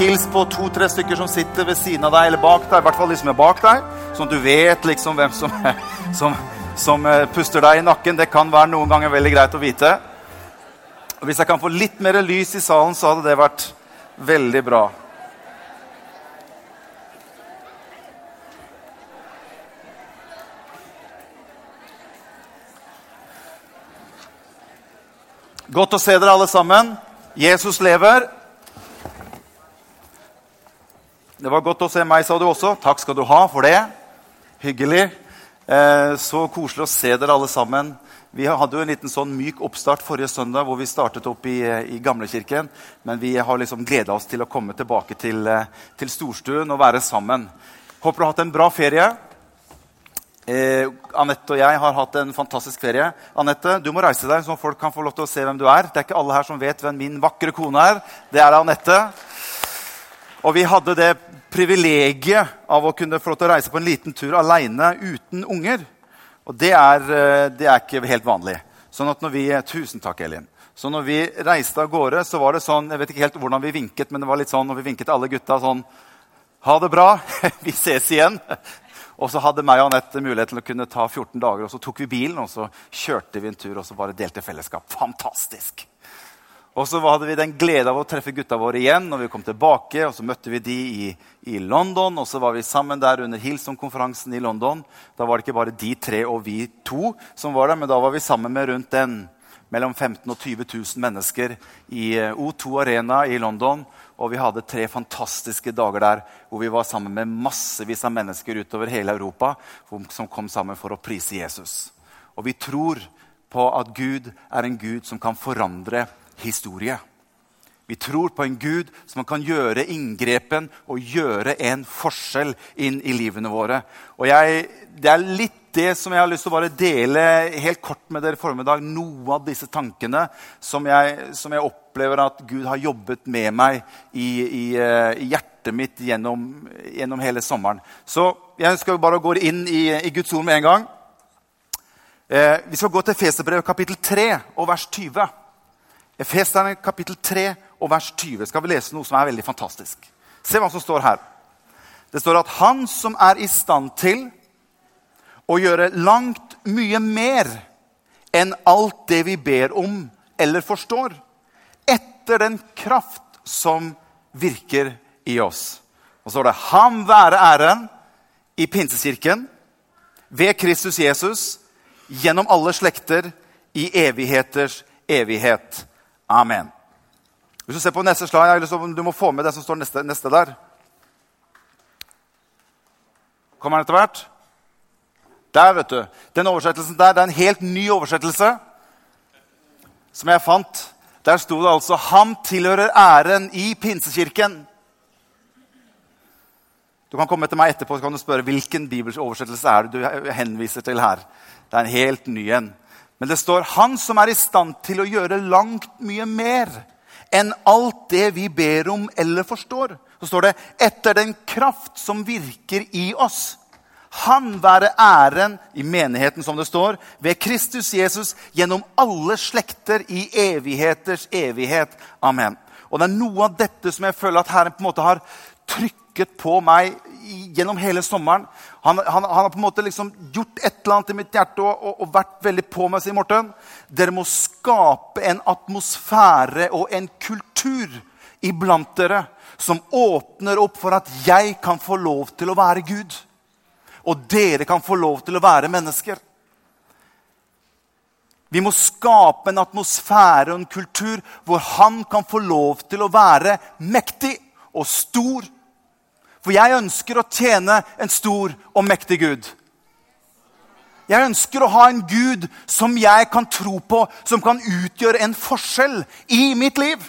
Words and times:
Hils 0.00 0.22
på 0.32 0.46
to-tre 0.48 0.86
stykker 0.88 1.18
som 1.18 1.28
sitter 1.28 1.66
ved 1.68 1.76
siden 1.76 2.06
av 2.08 2.14
deg 2.14 2.30
eller 2.30 2.40
bak 2.40 2.62
deg. 2.70 2.78
i 2.78 2.84
hvert 2.86 2.96
fall 2.96 3.10
de 3.12 3.16
som 3.20 3.28
er 3.28 3.34
bak 3.36 3.58
deg, 3.60 3.82
Sånn 4.16 4.30
at 4.30 4.32
du 4.32 4.38
vet 4.40 4.86
liksom 4.88 5.18
hvem 5.18 5.34
som, 5.36 5.52
som, 6.18 6.36
som 6.72 7.04
eh, 7.04 7.26
puster 7.34 7.60
deg 7.60 7.82
i 7.82 7.84
nakken. 7.84 8.16
Det 8.16 8.30
kan 8.32 8.48
være 8.48 8.70
noen 8.72 8.88
ganger 8.88 9.12
veldig 9.12 9.32
greit 9.34 9.58
å 9.58 9.60
vite. 9.60 9.90
Og 11.20 11.28
Hvis 11.28 11.42
jeg 11.42 11.50
kan 11.52 11.60
få 11.60 11.68
litt 11.68 12.00
mer 12.00 12.16
lys 12.24 12.54
i 12.56 12.64
salen, 12.64 12.96
så 12.96 13.12
hadde 13.12 13.28
det 13.28 13.36
vært 13.42 13.66
veldig 14.24 14.64
bra. 14.64 14.82
Godt 25.68 26.00
å 26.00 26.04
se 26.08 26.16
dere 26.16 26.40
alle 26.40 26.48
sammen. 26.48 26.96
Jesus 27.36 27.84
lever. 27.84 28.39
Det 31.40 31.48
var 31.48 31.62
godt 31.64 31.86
å 31.86 31.88
se 31.88 32.02
meg, 32.04 32.20
sa 32.28 32.36
du 32.36 32.42
også. 32.44 32.74
Takk 32.82 32.98
skal 33.00 33.16
du 33.16 33.22
ha 33.24 33.38
for 33.48 33.64
det. 33.64 33.78
Hyggelig. 34.60 35.06
Eh, 35.64 36.10
så 36.20 36.42
koselig 36.52 36.84
å 36.84 36.90
se 36.92 37.14
dere 37.16 37.32
alle 37.32 37.48
sammen. 37.48 37.94
Vi 38.36 38.44
hadde 38.44 38.76
jo 38.76 38.82
en 38.84 38.90
liten 38.92 39.08
sånn 39.08 39.32
myk 39.32 39.62
oppstart 39.64 40.04
forrige 40.04 40.28
søndag 40.28 40.68
hvor 40.68 40.76
vi 40.76 40.88
startet 40.90 41.24
opp 41.30 41.48
i, 41.48 41.62
i 41.64 42.02
Gamlekirken. 42.04 42.68
Men 43.08 43.22
vi 43.22 43.32
har 43.40 43.62
liksom 43.62 43.86
gleda 43.88 44.18
oss 44.18 44.28
til 44.28 44.44
å 44.44 44.48
komme 44.52 44.76
tilbake 44.76 45.16
til, 45.16 45.40
eh, 45.48 45.64
til 45.96 46.12
storstuen 46.12 46.76
og 46.76 46.82
være 46.82 47.00
sammen. 47.00 47.48
Håper 48.04 48.20
du 48.20 48.26
har 48.26 48.34
hatt 48.34 48.44
en 48.44 48.52
bra 48.58 48.68
ferie. 48.68 49.08
Eh, 50.44 50.92
Anette 51.24 51.56
og 51.56 51.62
jeg 51.62 51.80
har 51.86 51.98
hatt 52.02 52.20
en 52.20 52.36
fantastisk 52.36 52.84
ferie. 52.84 53.08
Anette, 53.32 53.78
du 53.80 53.88
må 53.96 54.04
reise 54.04 54.28
deg, 54.28 54.44
så 54.44 54.60
folk 54.60 54.76
kan 54.76 54.92
få 54.92 55.08
lov 55.08 55.16
til 55.16 55.24
å 55.24 55.32
se 55.32 55.48
hvem 55.48 55.56
du 55.56 55.64
er. 55.72 55.88
Det 55.88 56.04
er 56.04 56.08
ikke 56.10 56.20
alle 56.20 56.36
her 56.36 56.52
som 56.52 56.60
vet 56.60 56.84
hvem 56.84 57.00
min 57.00 57.20
vakre 57.24 57.56
kone 57.56 57.88
er. 57.94 58.04
Det 58.28 58.44
er 58.44 58.60
Anette. 58.60 59.00
Og 60.40 60.54
vi 60.56 60.62
hadde 60.64 60.94
det 60.96 61.10
privilegiet 61.52 62.48
av 62.70 62.84
å 62.86 62.94
kunne 62.96 63.18
få 63.20 63.32
lov 63.32 63.40
til 63.40 63.50
å 63.50 63.52
reise 63.52 63.72
på 63.72 63.80
en 63.80 63.84
liten 63.84 64.14
tur 64.16 64.38
aleine 64.38 64.94
uten 64.96 65.44
unger. 65.44 65.82
Og 66.48 66.56
det 66.56 66.70
er, 66.72 67.00
eh, 67.02 67.48
det 67.52 67.66
er, 67.66 67.80
ikke 67.80 68.06
helt 68.06 68.24
vanlig. 68.24 68.56
Sånn 68.90 69.10
at 69.10 69.20
når 69.20 69.30
vi, 69.30 69.62
Tusen 69.62 70.00
takk, 70.00 70.20
Elin. 70.20 70.46
Så 70.74 70.88
når 70.88 71.02
vi 71.02 71.26
reiste 71.44 71.82
av 71.82 71.90
gårde, 71.90 72.24
så 72.24 72.38
var 72.38 72.54
det 72.54 72.62
sånn 72.62 72.88
Jeg 72.88 72.98
vet 72.98 73.10
ikke 73.10 73.20
helt 73.20 73.34
hvordan 73.34 73.60
vi 73.60 73.70
vinket, 73.70 74.10
men 74.10 74.20
det 74.20 74.26
var 74.26 74.36
litt 74.36 74.48
sånn 74.48 74.66
når 74.66 74.76
vi 74.76 74.82
vinket 74.88 75.08
alle 75.08 75.28
gutta 75.28 75.60
sånn 75.60 75.84
Ha 76.64 76.78
det 76.78 76.88
bra. 76.88 77.20
Vi 77.64 77.72
ses 77.72 78.10
igjen. 78.10 78.38
Og 79.16 79.30
så 79.30 79.40
hadde 79.40 79.62
meg 79.62 79.80
og 79.80 79.92
Anette 79.92 80.20
mulighet 80.20 80.48
til 80.48 80.58
å 80.60 80.64
kunne 80.64 80.86
ta 80.86 81.06
14 81.08 81.40
dager. 81.40 81.64
og 81.64 81.70
Så 81.70 81.78
tok 81.78 82.00
vi 82.00 82.06
bilen 82.06 82.38
og 82.38 82.48
så 82.48 82.68
kjørte 82.90 83.40
vi 83.40 83.48
en 83.48 83.54
tur 83.54 83.78
og 83.78 83.84
så 83.84 83.94
bare 83.94 84.16
delte 84.16 84.40
fellesskap. 84.40 84.84
Fantastisk! 84.88 85.86
Og 86.80 86.86
så 86.88 86.96
hadde 87.04 87.26
vi 87.28 87.34
den 87.36 87.50
glede 87.60 87.92
av 87.92 87.98
å 88.00 88.06
treffe 88.08 88.32
gutta 88.32 88.56
våre 88.56 88.78
igjen 88.80 89.10
når 89.10 89.26
vi 89.26 89.28
kom 89.28 89.42
tilbake. 89.44 90.06
og 90.06 90.14
Så 90.16 90.24
møtte 90.24 90.48
vi 90.48 90.62
de 90.64 90.76
i, 90.88 91.08
i 91.52 91.58
London, 91.60 92.22
og 92.22 92.24
så 92.24 92.38
var 92.40 92.54
vi 92.56 92.62
sammen 92.64 93.02
der 93.02 93.20
under 93.20 93.42
Hilson-konferansen 93.42 94.32
i 94.32 94.40
London. 94.40 94.80
Da 95.18 95.26
var 95.28 95.36
det 95.36 95.44
ikke 95.44 95.58
bare 95.58 95.74
de 95.76 95.90
tre 96.00 96.22
og 96.24 96.38
vi 96.46 96.62
to 96.86 97.10
som 97.36 97.52
var 97.52 97.68
der, 97.68 97.76
men 97.82 97.90
da 97.90 97.98
var 98.00 98.14
vi 98.14 98.22
sammen 98.24 98.54
med 98.54 98.70
rundt 98.70 98.88
den 98.96 99.18
mellom 99.68 99.92
15 99.92 100.24
000 100.24 100.32
og 100.32 100.40
20 100.40 100.66
000 100.72 101.02
mennesker 101.04 101.52
i 101.92 102.06
eh, 102.16 102.32
O2 102.32 102.80
Arena 102.80 103.18
i 103.28 103.36
London. 103.42 103.82
Og 104.16 104.32
vi 104.32 104.40
hadde 104.40 104.64
tre 104.64 104.86
fantastiske 104.88 105.74
dager 105.76 106.00
der 106.00 106.22
hvor 106.48 106.64
vi 106.64 106.70
var 106.72 106.88
sammen 106.88 107.12
med 107.12 107.34
massevis 107.44 108.06
av 108.08 108.14
mennesker 108.16 108.62
utover 108.64 108.88
hele 108.88 109.12
Europa 109.12 109.52
som 110.08 110.30
kom 110.32 110.48
sammen 110.48 110.80
for 110.80 110.96
å 110.96 111.00
prise 111.02 111.42
Jesus. 111.42 111.92
Og 112.40 112.48
vi 112.48 112.56
tror 112.56 113.04
på 113.52 113.68
at 113.68 113.92
Gud 113.92 114.32
er 114.32 114.64
en 114.64 114.80
Gud 114.80 115.04
som 115.04 115.20
kan 115.20 115.36
forandre 115.36 116.06
historie. 116.42 116.98
Vi 117.90 117.96
tror 117.98 118.28
på 118.30 118.44
en 118.44 118.54
Gud 118.54 118.90
som 119.06 119.24
kan 119.26 119.42
gjøre 119.42 119.82
inngrepen 119.90 120.68
og 120.86 121.02
gjøre 121.02 121.56
en 121.66 121.80
forskjell 121.82 122.52
inn 122.78 123.00
i 123.02 123.16
livene 123.16 123.50
våre. 123.50 123.80
Og 124.14 124.28
jeg, 124.30 124.68
Det 124.94 125.10
er 125.10 125.24
litt 125.24 125.56
det 125.74 125.96
som 125.98 126.12
jeg 126.14 126.22
har 126.22 126.28
lyst 126.30 126.46
til 126.46 126.52
å 126.52 126.54
bare 126.56 126.70
dele 126.70 127.22
helt 127.62 127.80
kort 127.82 128.02
med 128.10 128.22
dere 128.22 128.38
formiddag. 128.38 128.82
Noe 128.82 129.34
av 129.34 129.42
disse 129.46 129.66
tankene 129.66 130.28
som 130.62 130.86
jeg, 130.86 131.34
som 131.34 131.50
jeg 131.54 131.66
opplever 131.66 132.22
at 132.22 132.38
Gud 132.46 132.66
har 132.70 132.78
jobbet 132.78 133.26
med 133.26 133.54
meg 133.54 133.82
i, 134.12 134.28
i, 134.44 134.64
eh, 134.78 135.24
i 135.24 135.30
hjertet 135.32 135.74
mitt 135.74 135.98
gjennom, 135.98 136.68
gjennom, 136.94 137.26
hele 137.26 137.42
sommeren. 137.42 137.82
Så 138.06 138.30
jeg 138.58 138.78
skal 138.78 139.02
bare 139.02 139.18
gå 139.18 139.34
inn 139.42 139.64
i, 139.66 139.88
i 139.98 140.14
Guds 140.14 140.32
ord 140.32 140.46
med 140.46 140.60
en 140.60 140.68
gang. 140.68 140.88
Eh, 142.30 142.56
vi 142.70 142.78
skal 142.78 142.94
gå 142.94 143.02
til 143.02 143.18
Feserbrevet 143.18 143.66
kapittel 143.66 143.98
3 143.98 144.30
og 144.54 144.70
vers 144.70 144.86
20. 144.86 145.39
Efeserne 146.20 146.76
kapittel 146.84 147.16
3 147.16 147.46
og 147.80 147.90
vers 147.90 148.10
20 148.12 148.48
skal 148.48 148.62
vi 148.64 148.74
lese 148.74 148.94
noe 148.94 149.08
som 149.08 149.16
er 149.16 149.30
veldig 149.30 149.44
fantastisk. 149.44 150.04
Se 150.44 150.60
hva 150.60 150.68
som 150.72 150.82
står 150.82 151.04
her. 151.04 151.18
Det 152.12 152.20
står 152.20 152.40
at 152.40 152.52
han 152.58 152.84
som 152.90 153.16
er 153.20 153.40
i 153.40 153.48
stand 153.48 153.92
til 153.96 154.26
å 155.50 155.58
gjøre 155.58 155.90
langt 155.96 156.58
mye 156.68 157.00
mer 157.02 157.48
enn 158.36 158.52
alt 158.68 159.06
det 159.08 159.22
vi 159.26 159.36
ber 159.40 159.72
om 159.78 160.04
eller 160.40 160.64
forstår, 160.64 161.14
etter 161.88 162.38
den 162.40 162.58
kraft 162.76 163.40
som 163.44 163.90
virker 164.32 164.94
i 165.28 165.38
oss. 165.40 165.80
Og 166.24 166.30
så 166.30 166.36
står 166.36 166.44
det 166.44 166.54
'Ham 166.54 167.08
være 167.08 167.36
æren 167.36 167.88
i 168.56 168.66
Pinsekirken, 168.66 169.48
ved 170.28 170.54
Kristus 170.54 170.98
Jesus, 170.98 171.58
gjennom 172.08 172.46
alle 172.50 172.72
slekter, 172.72 173.32
i 173.74 173.90
evigheters 173.94 174.84
evighet. 175.08 175.86
Amen. 176.30 176.70
Hvis 177.66 177.76
du 177.76 177.80
ser 177.80 177.90
på 177.90 178.02
neste 178.02 178.26
slide, 178.26 178.94
Du 178.96 179.02
må 179.02 179.12
få 179.12 179.30
med 179.30 179.44
det 179.44 179.54
som 179.54 179.62
står 179.62 179.74
neste, 179.74 180.02
neste 180.02 180.30
der. 180.30 180.54
Kommer 183.58 183.78
den 183.78 183.84
etter 183.84 183.98
hvert? 183.98 184.28
Der, 185.54 185.72
vet 185.72 185.90
du. 185.90 186.04
Den 186.36 186.46
oversettelsen 186.46 186.98
der, 186.98 187.12
det 187.12 187.20
er 187.20 187.28
en 187.28 187.30
helt 187.30 187.60
ny 187.60 187.90
oversettelse 187.90 188.58
som 190.12 190.28
jeg 190.28 190.42
fant. 190.42 190.94
Der 191.24 191.36
sto 191.36 191.62
det 191.62 191.68
altså 191.68 191.96
'Ham 191.96 192.36
tilhører 192.44 192.88
æren 192.96 193.50
i 193.52 193.74
pinsekirken'. 193.74 194.66
Du 197.12 197.16
kan 197.16 197.26
komme 197.26 197.46
til 197.46 197.56
meg 197.56 197.70
etterpå 197.70 197.96
så 197.96 198.02
kan 198.02 198.12
du 198.12 198.18
spørre 198.18 198.42
hvilken 198.42 198.88
bibelsoversettelse 198.88 199.68
er 199.68 199.82
du 199.82 200.30
henviser 200.32 200.80
til 200.80 201.00
her. 201.00 201.16
Det 201.70 201.78
er 201.78 201.80
en 201.80 201.86
helt 201.86 202.26
ny 202.26 202.50
en. 202.50 202.74
Men 203.20 203.28
det 203.28 203.36
står 203.36 203.62
'Han 203.62 203.98
som 203.98 204.18
er 204.18 204.28
i 204.28 204.34
stand 204.34 204.74
til 204.82 205.00
å 205.00 205.04
gjøre 205.04 205.48
langt 205.48 206.00
mye 206.00 206.26
mer' 206.26 206.84
enn 207.32 207.52
alt 207.66 208.08
det 208.10 208.34
vi 208.34 208.48
ber 208.48 208.88
om 208.88 209.08
eller 209.16 209.42
forstår. 209.42 209.96
Så 210.20 210.26
står 210.26 210.40
det 210.40 210.54
'etter 210.80 211.14
den 211.14 211.36
kraft 211.46 211.98
som 211.98 212.24
virker 212.24 212.86
i 212.92 213.14
oss'. 213.14 213.56
Han 214.10 214.62
være 214.62 214.90
æren 214.98 215.58
i 215.74 215.82
menigheten, 215.82 216.42
som 216.42 216.56
det 216.56 216.66
står, 216.66 216.96
ved 217.20 217.38
Kristus 217.38 217.94
Jesus 217.94 218.34
gjennom 218.52 218.82
alle 218.98 219.36
slekter 219.36 220.02
i 220.08 220.28
evigheters 220.34 221.28
evighet. 221.32 221.88
Amen. 222.22 222.56
Og 222.90 222.98
det 222.98 223.06
er 223.06 223.18
noe 223.18 223.44
av 223.44 223.56
dette 223.56 223.92
som 223.92 224.04
jeg 224.04 224.14
føler 224.14 224.40
at 224.40 224.48
Herren 224.48 224.72
på 224.72 224.82
en 224.82 224.88
måte 224.88 225.02
har 225.02 225.20
trykket 225.66 226.34
på 226.38 226.60
meg 226.60 226.96
gjennom 227.54 227.76
hele 227.76 228.02
sommeren. 228.02 228.48
Han, 228.82 228.98
han, 228.98 229.24
han, 229.24 229.34
har 229.34 229.50
på 229.50 229.58
en 229.58 229.66
måte 229.66 229.82
liksom 229.82 230.12
gjort 230.32 230.58
et 230.62 230.78
eller 230.84 230.94
annet 230.94 231.10
i 231.10 231.16
mitt 231.18 231.34
hjerte 231.34 231.62
og, 231.62 231.82
og, 231.84 231.98
og 232.00 232.12
vært 232.14 232.38
veldig 232.44 232.64
på 232.72 232.88
meg. 232.88 233.02
sier 233.04 233.16
Morten. 233.16 233.50
Dere 233.88 234.14
må 234.14 234.24
skape 234.24 235.24
en 235.28 235.42
atmosfære 235.52 236.70
og 236.76 236.88
en 236.96 237.08
kultur 237.20 238.00
iblant 238.40 238.94
dere 238.96 239.26
som 239.60 239.82
åpner 239.92 240.58
opp 240.62 240.78
for 240.80 240.96
at 240.96 241.10
jeg 241.26 241.58
kan 241.60 241.78
få 241.78 241.98
lov 242.00 242.32
til 242.40 242.48
å 242.48 242.56
være 242.56 242.86
Gud. 242.88 243.12
Og 244.08 244.24
dere 244.32 244.64
kan 244.64 244.80
få 244.80 244.96
lov 244.96 245.20
til 245.26 245.36
å 245.36 245.44
være 245.44 245.68
mennesker. 245.68 246.16
Vi 248.50 248.62
må 248.64 248.72
skape 248.74 249.52
en 249.52 249.60
atmosfære 249.62 250.54
og 250.54 250.62
en 250.62 250.70
kultur 250.72 251.20
hvor 251.46 251.60
han 251.76 252.00
kan 252.10 252.24
få 252.26 252.40
lov 252.42 252.80
til 252.90 253.04
å 253.04 253.12
være 253.12 253.58
mektig 253.84 254.32
og 254.72 254.88
stor 254.88 255.44
for 256.44 256.54
jeg 256.56 256.76
ønsker 256.76 257.20
å 257.20 257.28
tjene 257.28 257.80
en 258.00 258.12
stor 258.12 258.54
og 258.74 258.86
mektig 258.86 259.20
Gud. 259.20 259.48
Jeg 261.10 261.26
ønsker 261.26 261.64
å 261.64 261.72
ha 261.72 261.88
en 261.90 262.04
Gud 262.06 262.46
som 262.70 262.94
jeg 262.98 263.30
kan 263.32 263.48
tro 263.50 263.80
på, 263.82 264.04
som 264.24 264.42
kan 264.42 264.60
utgjøre 264.62 265.24
en 265.24 265.34
forskjell 265.34 266.04
i 266.30 266.52
mitt 266.58 266.78
liv. 266.78 267.02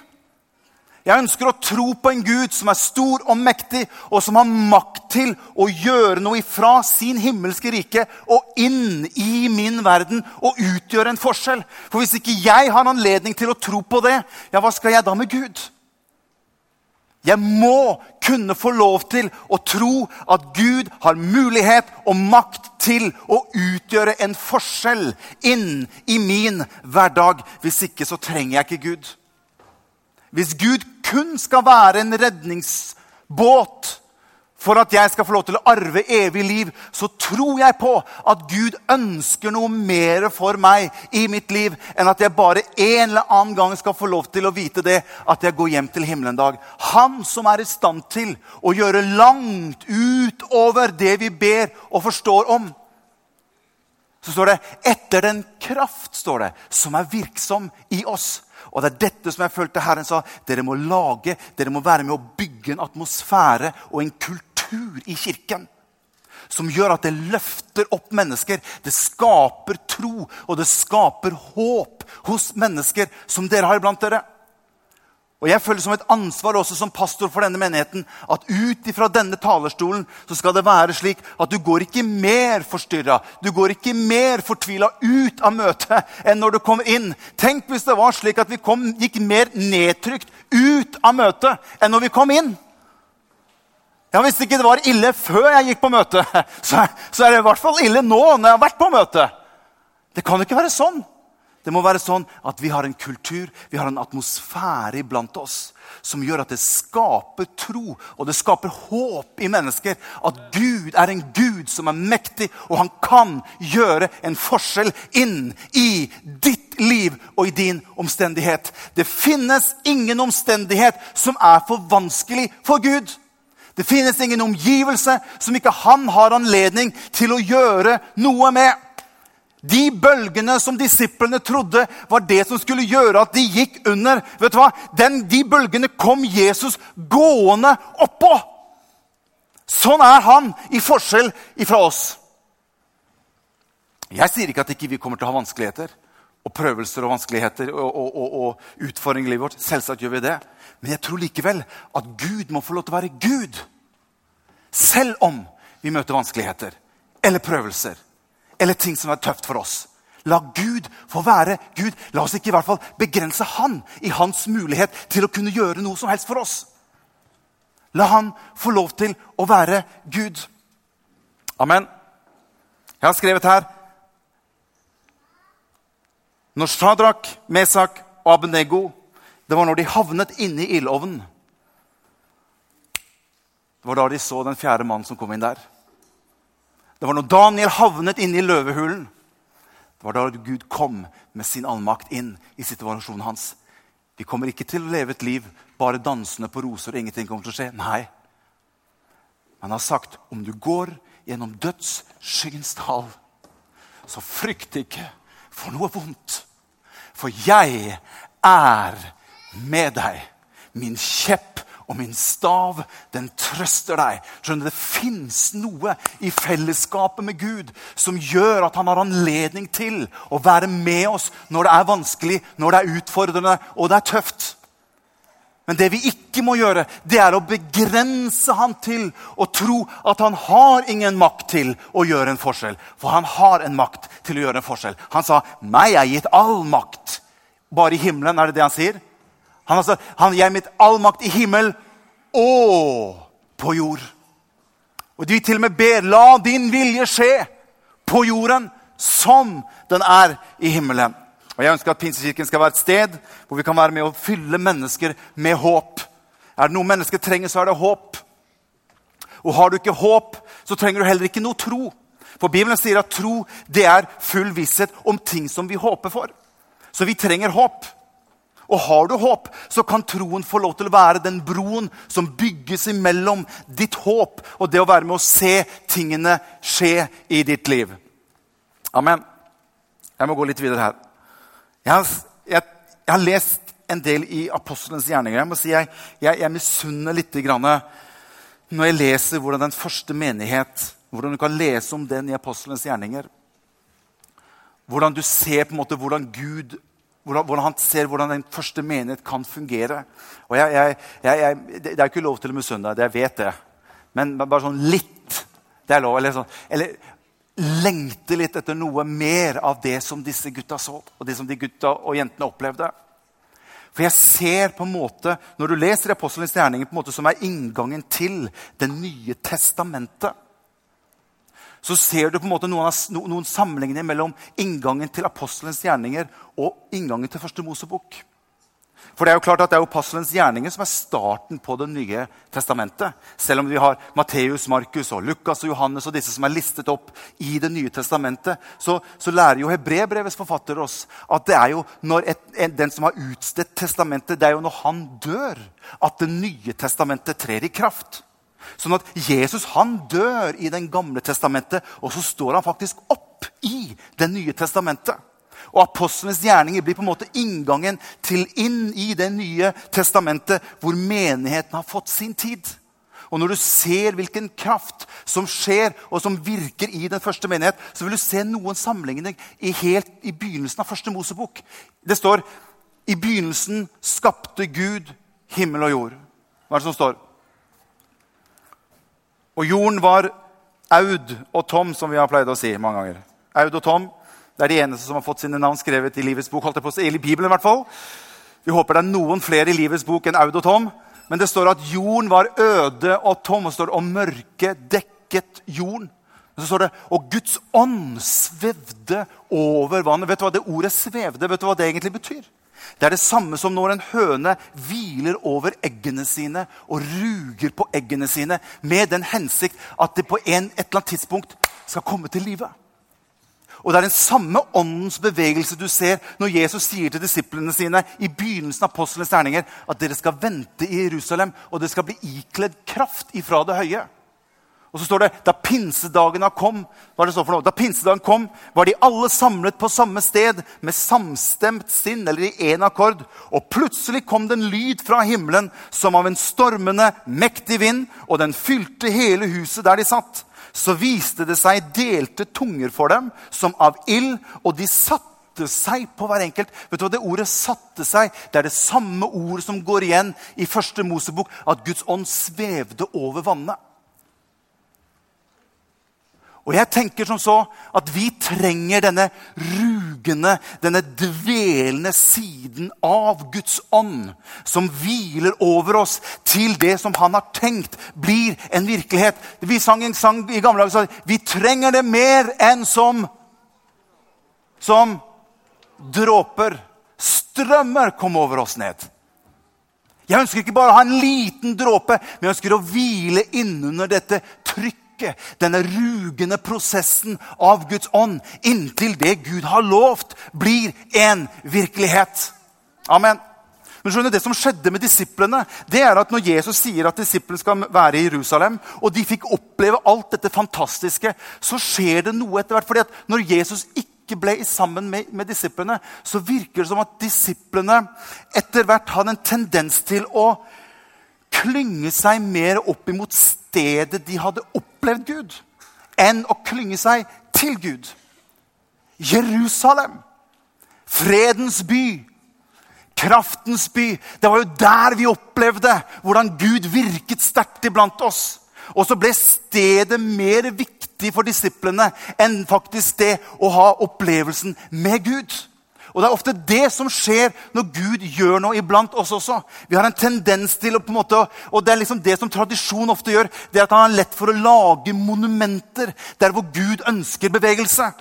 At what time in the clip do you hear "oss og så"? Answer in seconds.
528.21-529.15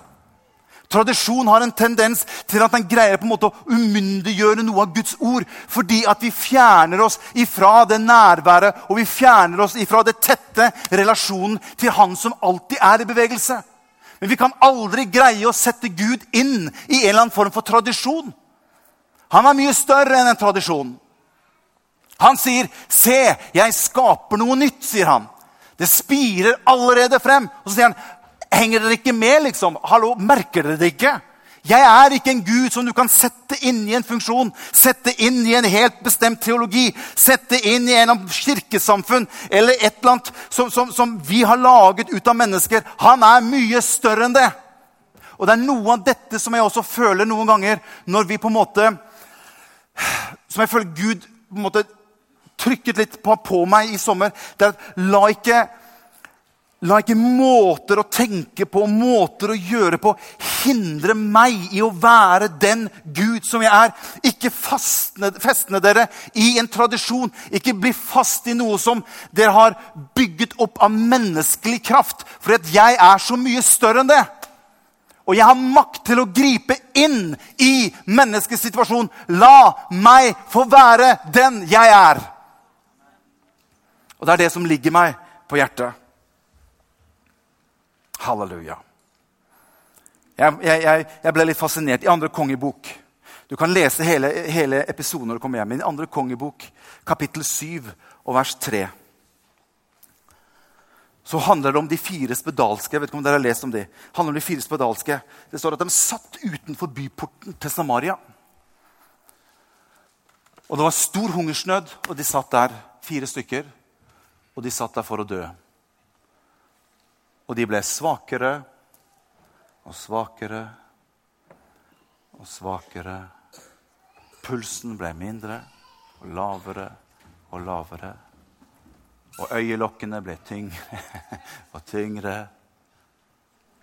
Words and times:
Tradisjon 0.91 1.47
har 1.47 1.63
en 1.63 1.71
tendens 1.71 2.25
til 2.51 2.63
at 2.65 2.73
den 2.75 2.89
greier 2.91 3.21
på 3.21 3.29
en 3.29 3.31
måte 3.31 3.47
å 3.47 3.71
umyndiggjøre 3.71 4.65
noe 4.67 4.83
av 4.83 4.95
Guds 4.97 5.15
ord. 5.23 5.45
Fordi 5.71 6.01
at 6.11 6.19
vi 6.25 6.33
fjerner 6.35 7.05
oss 7.05 7.21
ifra 7.39 7.85
det 7.87 8.01
nærværet 8.03 8.89
og 8.89 8.99
vi 8.99 9.07
fjerner 9.07 9.63
oss 9.63 9.77
ifra 9.79 10.03
det 10.07 10.17
tette 10.19 10.67
relasjonen 10.91 11.61
til 11.79 11.95
Han 11.95 12.17
som 12.19 12.35
alltid 12.43 12.83
er 12.83 13.05
i 13.05 13.07
bevegelse. 13.07 13.61
Men 14.21 14.29
vi 14.29 14.37
kan 14.37 14.53
aldri 14.61 15.07
greie 15.09 15.47
å 15.49 15.57
sette 15.57 15.89
Gud 15.89 16.27
inn 16.37 16.69
i 16.89 17.03
en 17.03 17.09
eller 17.09 17.23
annen 17.23 17.35
form 17.35 17.53
for 17.55 17.65
tradisjon. 17.65 18.33
Han 19.33 19.47
er 19.47 19.57
mye 19.57 19.73
større 19.75 20.19
enn 20.21 20.29
en 20.29 20.39
tradisjon. 20.39 20.93
Han 22.21 22.37
sier, 22.37 22.69
'Se, 22.89 23.37
jeg 23.55 23.75
skaper 23.75 24.37
noe 24.37 24.57
nytt', 24.57 24.85
sier 24.85 25.07
han. 25.07 25.29
Det 25.79 25.89
spirer 25.89 26.61
allerede 26.67 27.19
frem. 27.19 27.49
Og 27.65 27.71
så 27.71 27.75
sier 27.75 27.89
han, 27.89 27.97
'Henger 28.53 28.81
dere 28.81 28.99
ikke 28.99 29.13
med, 29.13 29.43
liksom? 29.43 29.79
Hallo, 29.85 30.15
Merker 30.15 30.63
dere 30.63 30.77
det 30.77 30.93
ikke?' 30.97 31.21
Jeg 31.69 31.81
er 31.85 32.15
ikke 32.17 32.33
en 32.33 32.45
gud 32.45 32.71
som 32.73 32.87
du 32.87 32.93
kan 32.97 33.09
sette 33.13 33.59
inn 33.69 33.83
i 33.89 33.95
en 33.97 34.05
funksjon, 34.07 34.49
sette 34.73 35.13
inn 35.21 35.43
i 35.45 35.53
en 35.59 35.67
helt 35.69 35.99
bestemt 36.05 36.41
teologi, 36.41 36.87
sette 37.19 37.59
inn 37.69 37.89
i 37.89 37.99
en 38.01 38.15
kirkesamfunn 38.33 39.27
eller 39.51 39.77
et 39.77 39.99
eller 40.01 40.15
annet 40.15 40.33
som, 40.49 40.71
som, 40.73 40.93
som, 40.93 41.19
vi 41.27 41.43
har 41.45 41.61
laget 41.61 42.15
ut 42.15 42.33
av 42.33 42.39
mennesker. 42.39 42.87
Han 43.05 43.25
er 43.27 43.45
mye 43.45 43.83
større 43.85 44.25
enn 44.29 44.37
det. 44.39 44.49
Og 45.37 45.49
det 45.49 45.57
er 45.57 45.67
noe 45.67 45.97
av 45.97 46.05
dette 46.05 46.41
som 46.41 46.57
jeg 46.57 46.65
også 46.65 46.85
føler 46.85 47.29
noen 47.29 47.49
ganger 47.49 47.85
når 48.09 48.29
vi 48.29 48.41
på 48.41 48.49
en 48.51 48.59
måte 48.59 48.91
Som 50.51 50.61
jeg 50.63 50.69
føler 50.69 50.93
Gud 50.97 51.25
på 51.25 51.59
en 51.59 51.65
måte 51.65 51.85
trykket 52.61 52.99
litt 53.01 53.19
på, 53.25 53.37
på 53.37 53.65
meg 53.69 53.93
i 53.93 53.99
sommer. 54.01 54.33
det 54.57 54.67
er 54.67 54.73
at 54.73 54.99
La 55.11 55.23
ikke 55.33 55.61
La 56.89 56.97
ikke 57.03 57.13
måter 57.13 58.01
å 58.01 58.07
tenke 58.09 58.65
på, 58.65 58.87
måter 58.89 59.53
å 59.53 59.57
gjøre 59.57 59.99
på, 60.01 60.15
hindre 60.63 61.13
meg 61.13 61.75
i 61.77 61.83
å 61.85 61.91
være 61.93 62.49
den 62.63 62.87
Gud 63.05 63.45
som 63.45 63.61
jeg 63.61 63.69
er. 63.69 63.93
Ikke 64.25 64.49
festne 64.49 65.81
dere 65.85 66.07
i 66.33 66.55
en 66.61 66.71
tradisjon. 66.73 67.29
Ikke 67.53 67.77
bli 67.77 67.93
fast 67.93 68.49
i 68.49 68.57
noe 68.57 68.81
som 68.81 69.05
dere 69.29 69.53
har 69.53 69.77
bygget 70.17 70.57
opp 70.57 70.81
av 70.81 70.97
menneskelig 70.97 71.83
kraft. 71.85 72.25
For 72.41 72.57
jeg 72.73 72.97
er 72.97 73.21
så 73.21 73.37
mye 73.37 73.61
større 73.67 74.01
enn 74.01 74.15
det. 74.15 74.25
Og 75.29 75.37
jeg 75.37 75.45
har 75.45 75.61
makt 75.61 76.07
til 76.09 76.25
å 76.25 76.29
gripe 76.33 76.81
inn 76.97 77.35
i 77.61 77.91
menneskets 78.09 78.65
situasjon. 78.71 79.13
La 79.37 79.69
meg 79.93 80.33
få 80.49 80.65
være 80.65 81.19
den 81.29 81.67
jeg 81.69 81.93
er. 81.93 82.25
Og 84.17 84.25
det 84.25 84.33
er 84.33 84.47
det 84.47 84.55
som 84.57 84.65
ligger 84.65 84.97
meg 84.97 85.19
på 85.45 85.61
hjertet. 85.61 86.00
Halleluja. 88.21 88.79
Jeg, 90.41 90.57
jeg, 90.65 91.07
jeg 91.25 91.37
ble 91.37 91.47
litt 91.49 91.61
fascinert 91.61 92.05
i 92.05 92.11
andre 92.11 92.31
kongebok. 92.33 92.89
Du 93.51 93.57
kan 93.59 93.73
lese 93.73 94.07
hele, 94.07 94.31
hele 94.49 94.85
episoden 94.89 95.29
når 95.29 95.41
du 95.41 95.45
kommer 95.45 95.61
hjem. 95.61 95.77
I 95.77 95.85
andre 95.85 96.07
kongebok, 96.07 96.65
kapittel 97.09 97.45
7 97.45 97.91
og 98.25 98.37
vers 98.37 98.55
3 98.63 98.87
så 101.31 101.39
handler 101.39 101.73
det 101.73 101.79
om 101.79 101.89
de 101.89 101.99
fire 101.99 102.35
spedalske. 102.35 102.97
Jeg 102.97 103.01
vet 103.05 103.11
ikke 103.13 103.19
om 103.21 103.23
dere 103.23 103.39
har 103.39 103.45
lest 103.45 103.63
om 103.63 103.71
Det 103.71 103.85
Det 103.87 104.17
handler 104.17 104.33
om 104.33 104.39
de 104.41 104.43
fire 104.43 104.61
spedalske. 104.65 105.21
Det 105.51 105.61
står 105.61 105.77
at 105.77 105.79
de 105.85 105.91
satt 105.95 106.39
utenfor 106.43 106.87
byporten 106.87 107.55
til 107.55 107.71
Samaria. 107.71 108.17
Og 110.69 110.77
Det 110.77 110.85
var 110.85 110.91
stor 110.91 111.29
hungersnød, 111.29 111.87
og 112.09 112.17
de 112.17 112.25
satt 112.25 112.51
der, 112.51 112.75
fire 113.03 113.27
stykker. 113.27 113.65
Og 114.57 114.63
de 114.63 114.71
satt 114.71 114.95
der 114.95 115.03
for 115.03 115.23
å 115.23 115.25
dø. 115.25 115.47
Og 117.51 117.57
de 117.59 117.65
ble 117.67 117.81
svakere 117.83 118.53
og 119.83 119.95
svakere 119.97 120.61
og 122.39 122.47
svakere. 122.47 123.17
Pulsen 124.45 124.95
ble 125.01 125.11
mindre 125.19 125.57
og 126.21 126.29
lavere 126.37 126.85
og 127.51 127.65
lavere. 127.67 128.13
Og 129.41 129.57
øyelokkene 129.57 130.21
ble 130.23 130.37
tyngre 130.47 131.01
og 131.75 131.83
tyngre. 131.91 132.37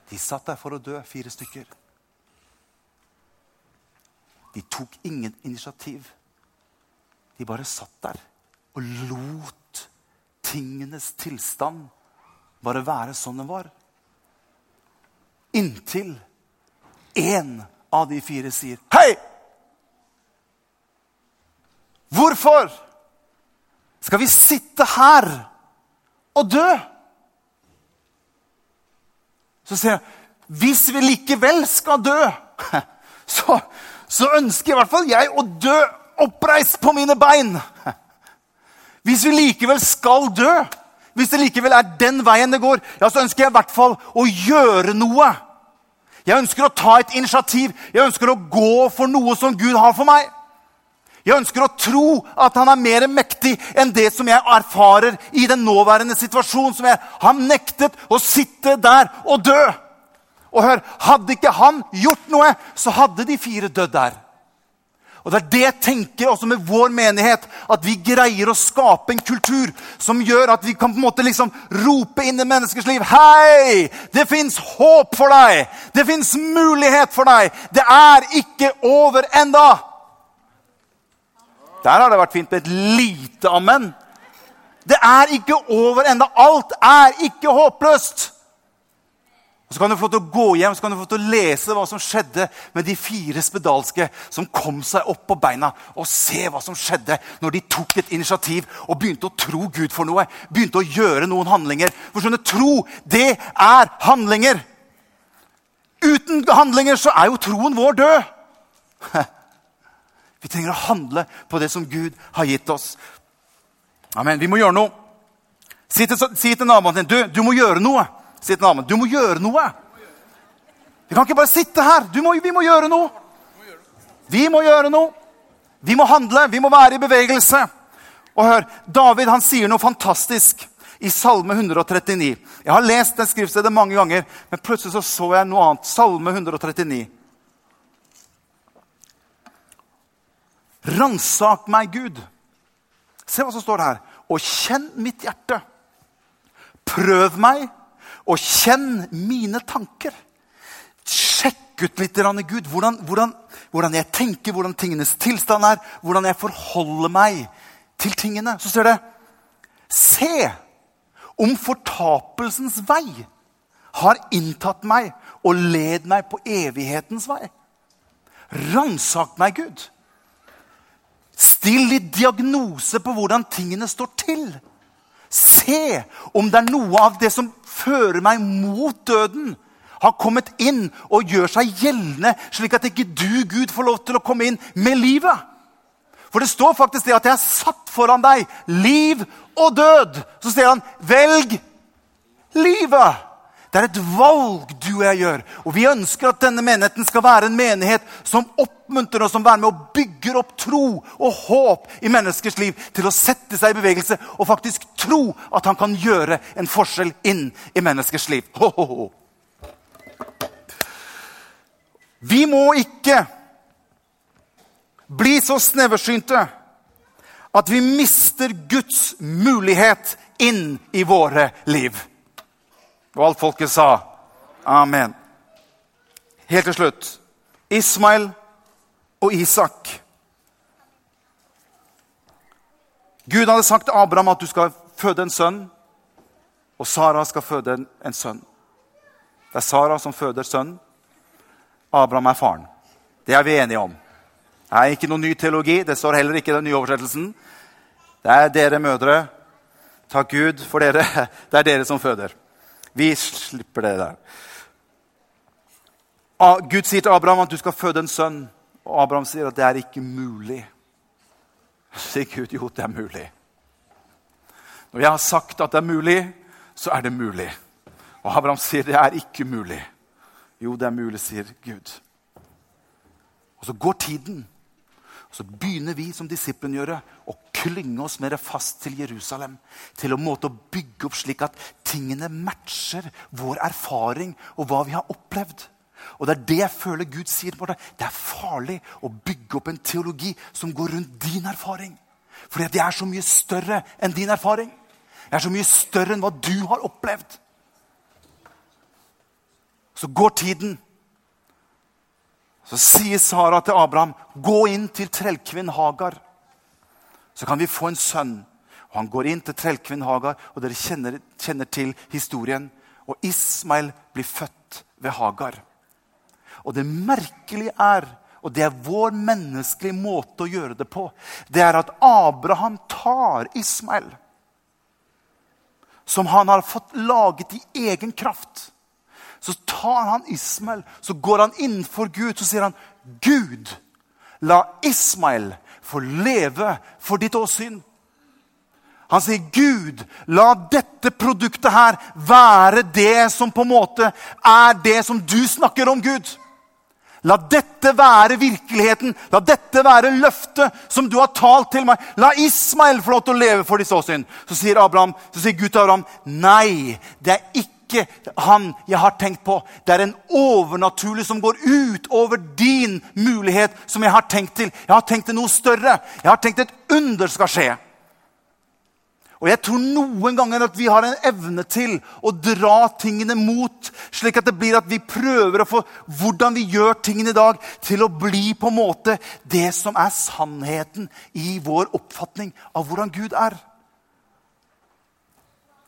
De 0.07 0.21
satt 0.21 0.47
der 0.47 0.55
for 0.55 0.77
å 0.77 0.79
dø, 0.79 0.95
fire 1.03 1.33
stykker. 1.33 1.67
De 4.55 4.63
tok 4.71 4.95
ingen 5.12 5.36
initiativ. 5.43 6.07
De 7.36 7.45
bare 7.45 7.67
satt 7.67 8.00
der 8.07 8.24
og 8.77 8.88
lot 9.12 9.88
tingenes 10.45 11.12
tilstand 11.19 11.89
bare 12.64 12.86
være 12.86 13.16
sånn 13.18 13.42
den 13.42 13.50
var. 13.50 13.70
Inntil 15.58 16.16
én 17.18 17.58
av 17.94 18.08
de 18.10 18.20
fire 18.22 18.52
sier 18.54 18.80
Hei! 18.94 19.16
Hvorfor 22.14 22.70
skal 24.04 24.22
vi 24.22 24.30
sitte 24.32 24.86
her 24.88 25.28
og 26.38 26.52
dø? 26.52 26.70
Så 29.68 29.76
sier 29.76 29.98
jeg 29.98 30.06
hvis 30.48 30.86
vi 30.96 31.02
likevel 31.04 31.66
skal 31.68 32.00
dø, 32.00 32.20
så, 33.36 33.58
så 34.08 34.30
ønsker 34.38 34.72
i 34.72 34.78
hvert 34.80 34.92
fall 34.92 35.10
jeg 35.10 35.28
å 35.28 35.44
dø 35.44 35.76
oppreist 36.24 36.80
på 36.80 36.94
mine 36.96 37.18
bein. 37.20 37.52
Hvis 39.04 39.26
vi 39.28 39.34
likevel 39.36 39.82
skal 39.84 40.30
dø, 40.36 40.54
hvis 41.17 41.33
det 41.33 41.41
likevel 41.41 41.74
er 41.74 41.91
den 42.00 42.21
veien 42.25 42.51
det 42.53 42.62
går, 42.62 42.81
ja, 43.01 43.09
så 43.09 43.24
ønsker 43.24 43.47
jeg 43.47 43.51
i 43.51 43.57
hvert 43.57 43.74
fall 43.74 43.95
å 43.97 44.25
gjøre 44.29 44.93
noe. 44.93 45.31
Jeg 46.27 46.43
ønsker 46.43 46.67
å 46.67 46.74
ta 46.75 47.00
et 47.01 47.15
initiativ. 47.17 47.71
Jeg 47.95 48.05
ønsker 48.05 48.29
å 48.29 48.41
gå 48.51 48.89
for 48.93 49.09
noe 49.09 49.33
som 49.39 49.55
Gud 49.57 49.74
har 49.79 49.95
for 49.97 50.05
meg. 50.05 50.27
Jeg 51.27 51.36
ønsker 51.41 51.63
å 51.65 51.74
tro 51.75 52.05
at 52.39 52.55
han 52.55 52.69
er 52.71 52.79
mer 52.79 53.07
mektig 53.12 53.55
enn 53.75 53.89
det 53.95 54.12
som 54.15 54.27
jeg 54.29 54.39
erfarer 54.53 55.17
i 55.36 55.47
den 55.50 55.65
nåværende 55.65 56.15
situasjonen. 56.15 56.75
som 56.75 56.86
jeg 56.86 57.00
har 57.01 57.33
nektet 57.33 57.97
å 58.09 58.19
sitte 58.19 58.77
der 58.77 59.09
og 59.25 59.43
dø. 59.43 59.63
Og 60.53 60.63
hør, 60.63 60.81
Hadde 61.00 61.33
ikke 61.33 61.51
han 61.51 61.83
gjort 61.91 62.29
noe, 62.31 62.53
så 62.75 62.91
hadde 62.91 63.25
de 63.25 63.38
fire 63.38 63.67
dødd 63.67 63.91
der. 63.91 64.13
Og 65.27 65.34
Det 65.34 65.39
er 65.41 65.48
det 65.51 65.60
jeg 65.60 65.75
tenker 65.84 66.29
også 66.31 66.48
med 66.48 66.62
vår 66.63 66.88
menighet. 66.96 67.41
At 67.67 67.84
vi 67.84 67.98
greier 68.00 68.48
å 68.48 68.53
skape 68.55 69.12
en 69.12 69.19
kultur 69.19 69.74
som 70.00 70.22
gjør 70.24 70.53
at 70.53 70.63
vi 70.63 70.72
kan 70.72 70.93
på 70.93 71.01
en 71.01 71.03
måte 71.03 71.25
liksom 71.27 71.51
rope 71.84 72.24
inn 72.24 72.39
i 72.39 72.46
menneskers 72.48 72.88
liv. 72.88 73.03
Hei! 73.03 73.89
Det 74.15 74.24
fins 74.29 74.55
håp 74.55 75.17
for 75.19 75.28
deg! 75.36 75.65
Det 75.91 76.06
fins 76.08 76.32
mulighet 76.39 77.12
for 77.12 77.28
deg! 77.28 77.52
Det 77.75 77.84
er 77.84 78.30
ikke 78.39 78.71
over 78.88 79.28
enda! 79.36 79.67
Der 81.84 81.99
har 82.06 82.08
det 82.08 82.21
vært 82.23 82.39
fint 82.39 82.56
med 82.56 82.63
et 82.63 82.71
lite 82.71 83.52
amen. 83.52 83.91
Det 84.88 84.95
er 85.04 85.36
ikke 85.36 85.60
over 85.67 86.08
enda. 86.08 86.32
Alt 86.39 86.71
er 86.80 87.19
ikke 87.28 87.52
håpløst. 87.52 88.30
Og 89.67 89.73
Så 89.75 89.82
kan 89.82 89.91
du 89.91 89.97
få 89.99 90.08
til 90.08 90.21
å 90.21 90.30
gå 90.32 90.45
hjem 90.62 90.75
så 90.75 90.84
kan 90.84 90.93
du 90.93 90.99
få 91.01 91.10
til 91.12 91.19
å 91.19 91.32
lese 91.34 91.75
hva 91.75 91.84
som 91.89 91.99
skjedde 91.99 92.45
med 92.75 92.86
de 92.88 92.93
fire 92.95 93.41
spedalske 93.43 94.08
som 94.30 94.47
kom 94.47 94.80
seg 94.86 95.10
opp 95.12 95.25
på 95.27 95.36
beina. 95.43 95.73
Og 95.99 96.08
se 96.08 96.45
hva 96.47 96.62
som 96.63 96.75
skjedde 96.77 97.17
når 97.43 97.58
de 97.58 97.63
tok 97.75 97.97
et 97.99 98.13
initiativ 98.15 98.63
og 98.88 98.95
begynte 99.01 99.27
å 99.27 99.36
tro 99.36 99.67
Gud 99.67 99.91
for 99.91 100.08
noe. 100.08 100.23
Begynte 100.47 100.80
å 100.80 100.88
gjøre 100.88 101.27
noen 101.27 101.51
handlinger. 101.51 101.91
For 102.13 102.23
skjønne, 102.23 102.39
tro, 102.47 102.86
det 103.03 103.34
er 103.36 103.91
handlinger. 104.08 104.63
Uten 106.06 106.45
handlinger 106.47 106.95
så 106.95 107.12
er 107.12 107.27
jo 107.27 107.41
troen 107.41 107.75
vår 107.75 107.99
død. 107.99 108.34
Vi 110.43 110.51
trenger 110.53 110.71
å 110.71 110.82
handle 110.88 111.25
på 111.51 111.60
det 111.60 111.67
som 111.73 111.84
Gud 111.91 112.15
har 112.38 112.47
gitt 112.47 112.69
oss. 112.71 112.93
Amen. 114.15 114.39
Vi 114.39 114.47
må 114.47 114.62
gjøre 114.62 114.80
noe. 114.80 114.93
Si 115.91 116.08
til, 116.08 116.19
si 116.39 116.53
til 116.56 116.67
naboen 116.67 117.01
din 117.01 117.10
du, 117.10 117.17
du 117.36 117.43
må 117.43 117.51
gjøre 117.58 117.84
noe. 117.84 118.06
Si 118.47 118.55
til 118.55 118.83
du 118.88 118.95
må 118.95 119.10
gjøre 119.12 119.41
noe. 119.43 119.65
Vi 121.07 121.15
kan 121.15 121.25
ikke 121.25 121.36
bare 121.36 121.51
sitte 121.51 121.83
her. 121.83 122.07
Må, 122.23 122.33
vi 122.39 122.51
må 122.55 122.63
gjøre 122.63 122.88
noe. 122.91 123.10
Vi 124.31 124.47
må 124.51 124.62
gjøre 124.63 124.91
noe. 124.91 125.12
Vi 125.83 125.95
må 125.95 126.07
handle. 126.07 126.47
Vi 126.51 126.62
må 126.63 126.71
være 126.71 126.95
i 126.95 127.01
bevegelse. 127.01 127.60
Og 128.38 128.47
hør, 128.47 128.65
David 128.88 129.31
han 129.31 129.43
sier 129.43 129.67
noe 129.67 129.81
fantastisk 129.81 130.63
i 131.03 131.12
Salme 131.12 131.57
139. 131.57 132.29
Jeg 132.63 132.71
har 132.73 132.86
lest 132.86 133.19
det 133.19 133.27
skriftstedet 133.29 133.71
mange 133.73 133.97
ganger, 133.97 134.23
men 134.49 134.63
plutselig 134.63 134.95
så, 134.95 135.03
så 135.03 135.31
jeg 135.36 135.49
noe 135.49 135.65
annet. 135.65 135.89
Salme 135.89 136.31
139. 136.31 137.03
Ransak 140.97 141.67
meg, 141.71 141.91
Gud. 141.91 142.21
Se 143.27 143.43
hva 143.43 143.51
som 143.51 143.63
står 143.63 143.83
her. 143.83 143.99
Og 144.31 144.39
kjenn 144.43 144.88
mitt 145.03 145.27
hjerte. 145.27 145.60
Prøv 146.88 147.36
meg 147.43 147.67
og 148.28 148.40
kjenn 148.42 149.08
mine 149.12 149.62
tanker. 149.68 150.16
Sjekk 151.08 151.84
ut 151.86 152.02
litt, 152.02 152.20
Gud, 152.50 152.68
hvordan, 152.68 153.00
hvordan, 153.06 153.34
hvordan, 153.72 153.94
jeg 153.96 154.12
tenker, 154.12 154.52
hvordan 154.52 154.74
tingenes 154.74 155.16
tilstand 155.16 155.63
er, 155.63 155.78
hvordan 156.02 156.26
jeg 156.26 156.36
forholder 156.36 157.10
meg 157.10 157.46
til 157.98 158.12
tingene. 158.12 158.58
Så 158.60 158.70
står 158.70 158.84
det 158.84 158.98
Se 159.90 160.50
om 161.38 161.54
fortapelsens 161.56 162.82
vei 162.88 163.26
har 164.02 164.20
inntatt 164.36 164.84
meg 164.84 165.13
og 165.46 165.56
led 165.56 166.06
meg 166.10 166.28
på 166.30 166.42
evighetens 166.44 167.28
vei. 167.30 167.48
Ransak 168.74 169.38
meg, 169.40 169.62
Gud. 169.62 169.86
Still 171.38 171.88
litt 171.92 172.10
diagnose 172.16 173.00
på 173.04 173.13
hvordan 173.13 173.46
tingene 173.54 173.88
står 173.88 174.12
til. 174.18 174.44
Se 175.30 176.02
om 176.34 176.50
det 176.50 176.62
er 176.62 176.72
noe 176.72 177.02
av 177.04 177.18
det 177.22 177.32
som 177.34 177.52
fører 177.78 178.22
meg 178.26 178.42
mot 178.42 178.98
døden, 179.08 179.56
har 180.02 180.18
kommet 180.22 180.52
inn 180.62 180.88
og 181.10 181.30
gjør 181.30 181.50
seg 181.50 181.72
gjeldende, 181.82 182.36
slik 182.54 182.76
at 182.78 182.86
ikke 182.90 183.08
du, 183.08 183.44
Gud, 183.50 183.74
får 183.74 183.88
lov 183.88 184.02
til 184.06 184.20
å 184.20 184.24
komme 184.24 184.52
inn 184.52 184.60
med 184.78 185.00
livet. 185.02 185.46
For 186.30 186.44
det 186.44 186.52
står 186.52 186.76
faktisk 186.78 187.08
det 187.08 187.16
at 187.18 187.26
jeg 187.26 187.34
har 187.34 187.42
satt 187.42 187.90
foran 187.90 188.22
deg 188.22 188.44
liv 188.70 189.24
og 189.58 189.72
død. 189.78 190.20
Så 190.44 190.54
sier 190.54 190.70
han, 190.70 190.84
velg 191.02 191.56
livet. 192.58 193.24
Det 193.71 193.80
er 193.80 193.88
et 193.89 193.99
valg 194.15 194.71
du 194.80 194.91
og 194.95 195.03
jeg 195.10 195.19
gjør. 195.21 195.43
Og 195.65 195.75
vi 195.75 195.86
ønsker 195.89 196.30
at 196.30 196.41
denne 196.41 196.63
menigheten 196.63 197.06
skal 197.08 197.23
være 197.25 197.49
en 197.49 197.58
menighet 197.58 198.06
som 198.23 198.47
oppmuntrer 198.58 199.25
og 199.25 199.32
som 199.32 199.45
være 199.45 199.62
med 199.62 199.69
og 199.69 199.93
bygger 199.97 200.39
opp 200.39 200.56
tro 200.60 200.84
og 201.03 201.41
håp 201.43 201.88
i 202.01 202.12
menneskers 202.12 202.58
liv 202.62 202.88
til 202.95 203.08
å 203.08 203.13
sette 203.13 203.60
seg 203.60 203.75
i 203.75 203.80
bevegelse 203.82 204.19
og 204.38 204.47
faktisk 204.47 204.88
tro 204.99 205.21
at 205.51 205.67
han 205.67 205.80
kan 205.80 205.95
gjøre 205.99 206.39
en 206.56 206.71
forskjell 206.71 207.12
inn 207.27 207.49
i 207.75 207.84
menneskers 207.84 208.30
liv. 208.32 208.47
Ho, 208.62 208.71
ho, 208.77 208.86
ho. 208.93 209.10
Vi 212.19 212.45
må 212.49 212.71
ikke 212.80 213.21
bli 215.08 215.38
så 215.43 215.60
sneversynte 215.60 216.47
at 217.58 217.69
vi 217.69 217.82
mister 217.82 218.51
Guds 218.69 219.15
mulighet 219.19 220.17
inn 220.43 220.77
i 220.91 221.03
våre 221.03 221.49
liv. 221.65 221.95
Og 223.17 223.25
alt 223.25 223.39
folket 223.39 223.71
sa 223.73 223.97
amen. 224.65 225.15
Helt 226.47 226.69
til 226.69 226.75
slutt 226.77 227.08
Ismail 227.73 228.30
og 229.21 229.34
Isak. 229.34 229.89
Gud 233.27 233.49
hadde 233.49 233.63
sagt 233.63 233.89
til 233.89 233.97
Abraham 233.97 234.30
at 234.32 234.39
du 234.39 234.47
skal 234.47 234.71
føde 234.95 235.25
en 235.25 235.34
sønn, 235.34 235.58
og 236.77 236.88
Sara 236.88 237.25
skal 237.25 237.41
føde 237.41 237.73
en, 238.06 238.13
sønn. 238.13 238.39
Det 239.51 239.60
er 239.60 239.65
Sara 239.65 239.97
som 239.99 240.13
føder 240.13 240.47
sønn. 240.47 240.77
Abraham 241.91 242.30
er 242.32 242.39
faren. 242.39 242.65
Det 243.27 243.36
er 243.36 243.43
vi 243.43 243.58
enige 243.58 243.80
om. 243.80 243.91
Det 244.69 244.77
er 244.77 244.93
ikke 244.93 245.10
noen 245.10 245.25
ny 245.25 245.34
teologi. 245.34 245.82
Det 245.84 245.97
står 245.97 246.21
heller 246.21 246.38
ikke 246.38 246.53
i 246.53 246.56
den 246.56 246.69
nye 246.69 246.77
oversettelsen. 246.77 247.32
Det 248.23 248.32
er 248.32 248.49
dere 248.53 248.80
mødre. 248.80 249.25
Takk 250.10 250.32
Gud 250.32 250.63
for 250.69 250.80
dere. 250.80 251.03
Det 251.51 251.60
er 251.60 251.63
dere 251.63 251.86
som 251.86 251.99
føder. 251.99 252.36
Vi 252.97 253.15
slipper 253.15 253.86
det 253.86 253.95
der. 253.99 254.15
Gud 256.69 256.86
sier 256.86 257.01
til 257.01 257.13
Abraham 257.13 257.45
at 257.45 257.51
du 257.51 257.57
skal 257.57 257.75
føde 257.75 258.01
en 258.03 258.10
sønn. 258.10 258.43
Og 258.88 259.01
Abraham 259.03 259.25
sier 259.27 259.49
at 259.49 259.55
det 259.57 259.65
er 259.65 259.81
ikke 259.81 260.01
mulig. 260.01 260.62
Sier 261.97 262.27
Gud 262.29 262.53
jo, 262.53 262.69
det 262.69 262.83
er 262.83 262.93
mulig. 262.93 263.25
Når 264.91 265.01
jeg 265.01 265.10
har 265.10 265.21
sagt 265.21 265.62
at 265.62 265.71
det 265.71 265.81
er 265.81 265.88
mulig, 265.88 266.19
så 266.75 266.91
er 266.95 267.01
det 267.01 267.13
mulig. 267.13 267.49
Og 268.23 268.38
Abraham 268.38 268.60
sier 268.62 268.86
det 268.88 268.95
er 268.95 269.17
ikke 269.17 269.45
mulig. 269.45 269.81
Jo, 270.62 270.75
det 270.75 270.88
er 270.88 270.95
mulig, 270.95 271.19
sier 271.21 271.49
Gud. 271.63 271.91
Og 273.57 273.65
så 273.65 273.73
går 273.73 273.93
tiden. 273.93 274.47
Og 275.29 275.36
så 275.36 275.43
begynner 275.43 275.93
vi 275.93 276.12
som 276.15 276.27
disiplene 276.29 276.79
gjøre, 276.79 277.01
å 277.27 277.36
klynge 277.53 278.03
oss 278.03 278.19
mer 278.23 278.38
fast 278.39 278.81
til 278.83 278.97
Jerusalem. 279.01 279.57
Til 279.97 280.15
en 280.15 280.23
måte 280.23 280.47
å 280.47 280.57
bygge 280.71 281.10
opp 281.10 281.17
slik 281.17 281.43
at 281.45 281.57
tingene 281.88 282.30
matcher 282.30 283.08
vår 283.39 283.62
erfaring 283.65 284.36
og 284.58 284.67
hva 284.69 284.84
vi 284.88 284.95
har 284.97 285.10
opplevd. 285.13 285.67
Og 286.19 286.28
Det 286.28 286.36
er 286.36 286.45
det 286.45 286.58
jeg 286.58 286.71
føler 286.71 287.06
Gud 287.06 287.28
sier. 287.28 287.56
på 287.56 287.65
Det 287.65 287.78
Det 288.00 288.06
er 288.06 288.12
farlig 288.12 288.82
å 289.02 289.10
bygge 289.10 289.58
opp 289.58 289.67
en 289.67 289.78
teologi 289.78 290.36
som 290.54 290.73
går 290.73 290.91
rundt 290.93 291.19
din 291.19 291.45
erfaring. 291.45 291.97
Fordi 292.50 292.67
det 292.67 292.82
er 292.82 292.91
så 292.91 293.06
mye 293.06 293.21
større 293.21 293.84
enn 294.00 294.13
din 294.13 294.30
erfaring. 294.30 294.69
Det 295.30 295.34
er 295.34 295.39
så 295.39 295.50
mye 295.50 295.63
større 295.63 296.13
enn 296.13 296.21
hva 296.21 296.32
du 296.32 296.67
har 296.67 296.86
opplevd. 296.86 297.39
Så 299.95 300.08
går 300.08 300.30
tiden. 300.30 300.78
Så 302.63 302.78
sier 302.78 303.17
Sara 303.17 303.62
til 303.62 303.73
Abraham, 303.73 304.13
'Gå 304.36 304.67
inn 304.67 304.89
til 304.89 305.08
trellkvinnen 305.08 305.73
Hagar.' 305.73 306.21
Så 307.34 307.45
kan 307.45 307.60
vi 307.60 307.65
få 307.65 307.88
en 307.88 307.95
sønn. 307.95 308.45
Og 308.91 309.00
Han 309.02 309.10
går 309.12 309.28
inn 309.32 309.41
til 309.41 309.58
trellkvinnen 309.58 310.08
Hagar, 310.08 310.38
og 310.56 310.62
dere 310.63 310.78
kjenner, 310.78 311.19
kjenner 311.39 311.65
til 311.65 311.93
historien. 312.12 312.69
Og 313.08 313.15
Ismail 313.26 313.91
blir 314.13 314.28
født 314.28 314.84
ved 315.04 315.15
Hagar. 315.17 315.60
Og 316.67 316.76
det 316.76 316.86
merkelige 316.86 317.76
er, 317.80 318.08
og 318.41 318.54
det 318.54 318.63
er 318.65 318.80
vår 318.84 319.15
menneskelige 319.15 319.95
måte 319.95 320.45
å 320.45 320.52
gjøre 320.52 320.78
det 320.80 320.88
på, 320.91 321.08
det 321.47 321.63
er 321.63 321.80
at 321.80 321.93
Abraham 322.04 322.78
tar 322.91 323.50
Ismael, 323.58 324.08
som 326.08 326.28
han 326.32 326.47
har 326.47 326.63
fått 326.63 326.95
laget 326.95 327.58
i 327.58 327.88
egen 327.91 328.13
kraft. 328.15 328.69
Så 329.39 329.54
tar 329.67 330.12
han 330.12 330.28
Ismael, 330.34 330.84
så 331.02 331.13
går 331.13 331.39
han 331.45 331.58
innenfor 331.58 332.08
Gud, 332.08 332.38
så 332.38 332.45
sier 332.45 332.63
han, 332.67 332.78
'Gud, 333.21 333.69
la 334.41 334.63
Ismael 334.84 335.54
få 335.82 336.00
leve 336.00 336.78
for 337.00 337.17
ditt 337.17 337.36
åsyn.' 337.36 337.84
Han 339.08 339.22
sier, 339.24 339.39
'Gud, 339.52 340.04
la 340.28 340.54
dette 340.72 341.12
produktet 341.12 341.72
her 341.72 341.96
være 342.15 342.84
det 342.93 343.32
som 343.32 343.52
på 343.52 343.63
en 343.63 343.72
måte 343.72 344.12
er 344.43 344.74
det 344.84 345.00
som 345.06 345.22
du 345.22 345.39
snakker 345.48 345.89
om, 345.89 346.02
Gud.' 346.02 346.36
La 347.28 347.36
dette 347.38 347.91
være 347.98 348.38
virkeligheten. 348.39 349.15
La 349.34 349.39
dette 349.43 349.82
være 349.84 350.13
løftet 350.15 350.76
som 350.88 351.10
du 351.10 351.17
har 351.20 351.34
talt 351.36 351.72
til 351.74 351.88
meg. 351.88 352.00
La 352.22 352.30
Ismael 352.39 353.02
få 353.04 353.15
lov 353.15 353.24
til 353.26 353.36
å 353.36 353.41
leve 353.41 353.65
for 353.67 353.82
disse 353.82 353.96
åsyn. 353.96 354.24
Så 354.48 354.56
sier, 354.56 354.80
Abraham, 354.80 355.15
så 355.34 355.41
sier 355.43 355.58
Gud 355.58 355.74
til 355.74 355.82
Abraham 355.82 356.06
nei, 356.24 356.96
det 357.20 357.34
er 357.34 357.63
ikke 357.63 358.06
han 358.46 358.70
jeg 358.88 359.02
har 359.02 359.17
tenkt 359.20 359.43
på. 359.48 359.58
Det 359.84 359.96
er 359.96 360.06
en 360.06 360.15
overnaturlig 360.30 361.26
som 361.28 361.41
går 361.43 361.60
ut 361.65 362.08
over 362.15 362.39
din 362.60 363.02
mulighet, 363.15 363.76
som 363.88 364.04
jeg 364.04 364.13
har 364.13 364.30
tenkt 364.30 364.56
til. 364.62 364.72
Jeg 364.86 364.93
har 364.93 365.08
tenkt 365.08 365.28
til 365.32 365.39
noe 365.39 365.52
større. 365.52 365.98
Jeg 366.22 366.32
har 366.32 366.39
tenkt 366.43 366.63
et 366.63 366.74
under 366.96 367.32
skal 367.32 367.52
skje. 367.52 367.70
Og 369.38 369.50
jeg 369.52 369.60
tror 369.62 369.82
noen 369.82 370.38
ganger 370.38 370.63
at 370.65 370.78
vi 370.78 370.88
har 370.89 371.06
en 371.06 371.17
evne 371.30 371.62
til 371.69 372.00
å 372.26 372.32
dra 372.34 372.88
tingene 372.97 373.36
mot, 373.38 373.91
slik 374.10 374.39
at 374.39 374.47
det 374.50 374.56
blir 374.58 374.78
at 374.80 374.88
vi 374.89 374.97
prøver 374.97 375.62
å 375.62 375.67
få 375.69 375.84
hvordan 376.19 376.58
vi 376.58 376.65
gjør 376.73 376.97
tingene 377.06 377.34
i 377.34 377.38
dag, 377.38 377.60
til 377.86 378.02
å 378.02 378.10
bli 378.10 378.56
på 378.58 378.71
en 378.71 378.78
måte 378.80 379.19
det 379.45 379.69
som 379.78 379.97
er 380.00 380.10
sannheten 380.13 381.06
i 381.38 381.60
vår 381.62 381.93
oppfatning 381.97 382.50
av 382.73 382.89
hvordan 382.89 383.13
Gud 383.13 383.38
er. 383.38 383.60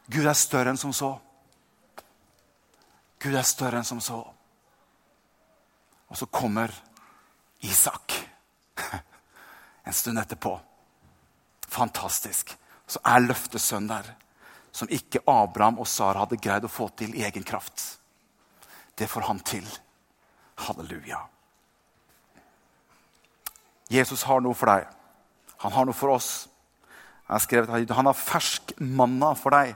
Gud 0.09 0.29
er 0.29 0.37
større 0.37 0.73
enn 0.73 0.81
som 0.81 0.93
så. 0.93 1.15
Gud 3.19 3.33
er 3.33 3.49
større 3.49 3.81
enn 3.81 3.89
som 3.89 4.01
så. 4.01 4.21
Og 6.09 6.17
så 6.17 6.29
kommer 6.29 6.73
Isak 7.65 8.13
en 9.89 9.93
stund 9.97 10.21
etterpå. 10.21 10.53
Fantastisk 11.69 12.58
så 12.89 13.01
er 13.05 13.25
løftesønn 13.25 13.89
der. 13.89 14.07
Som 14.71 14.89
ikke 14.93 15.21
Abraham 15.29 15.79
og 15.81 15.87
Sara 15.89 16.23
hadde 16.23 16.39
greid 16.41 16.65
å 16.65 16.71
få 16.71 16.89
til 16.97 17.15
i 17.17 17.23
egen 17.27 17.45
kraft. 17.45 17.81
Det 18.97 19.07
får 19.09 19.27
han 19.29 19.41
til. 19.45 19.65
Halleluja. 20.65 21.21
Jesus 23.89 24.23
har 24.27 24.41
noe 24.45 24.57
for 24.57 24.69
deg. 24.69 24.89
Han 25.63 25.73
har 25.73 25.87
noe 25.87 25.97
for 25.97 26.13
oss. 26.13 26.47
Har 27.29 27.41
skrevet, 27.41 27.89
Han 27.89 28.05
har 28.05 28.17
fersk 28.17 28.73
manna 28.79 29.33
for 29.37 29.53
deg. 29.53 29.75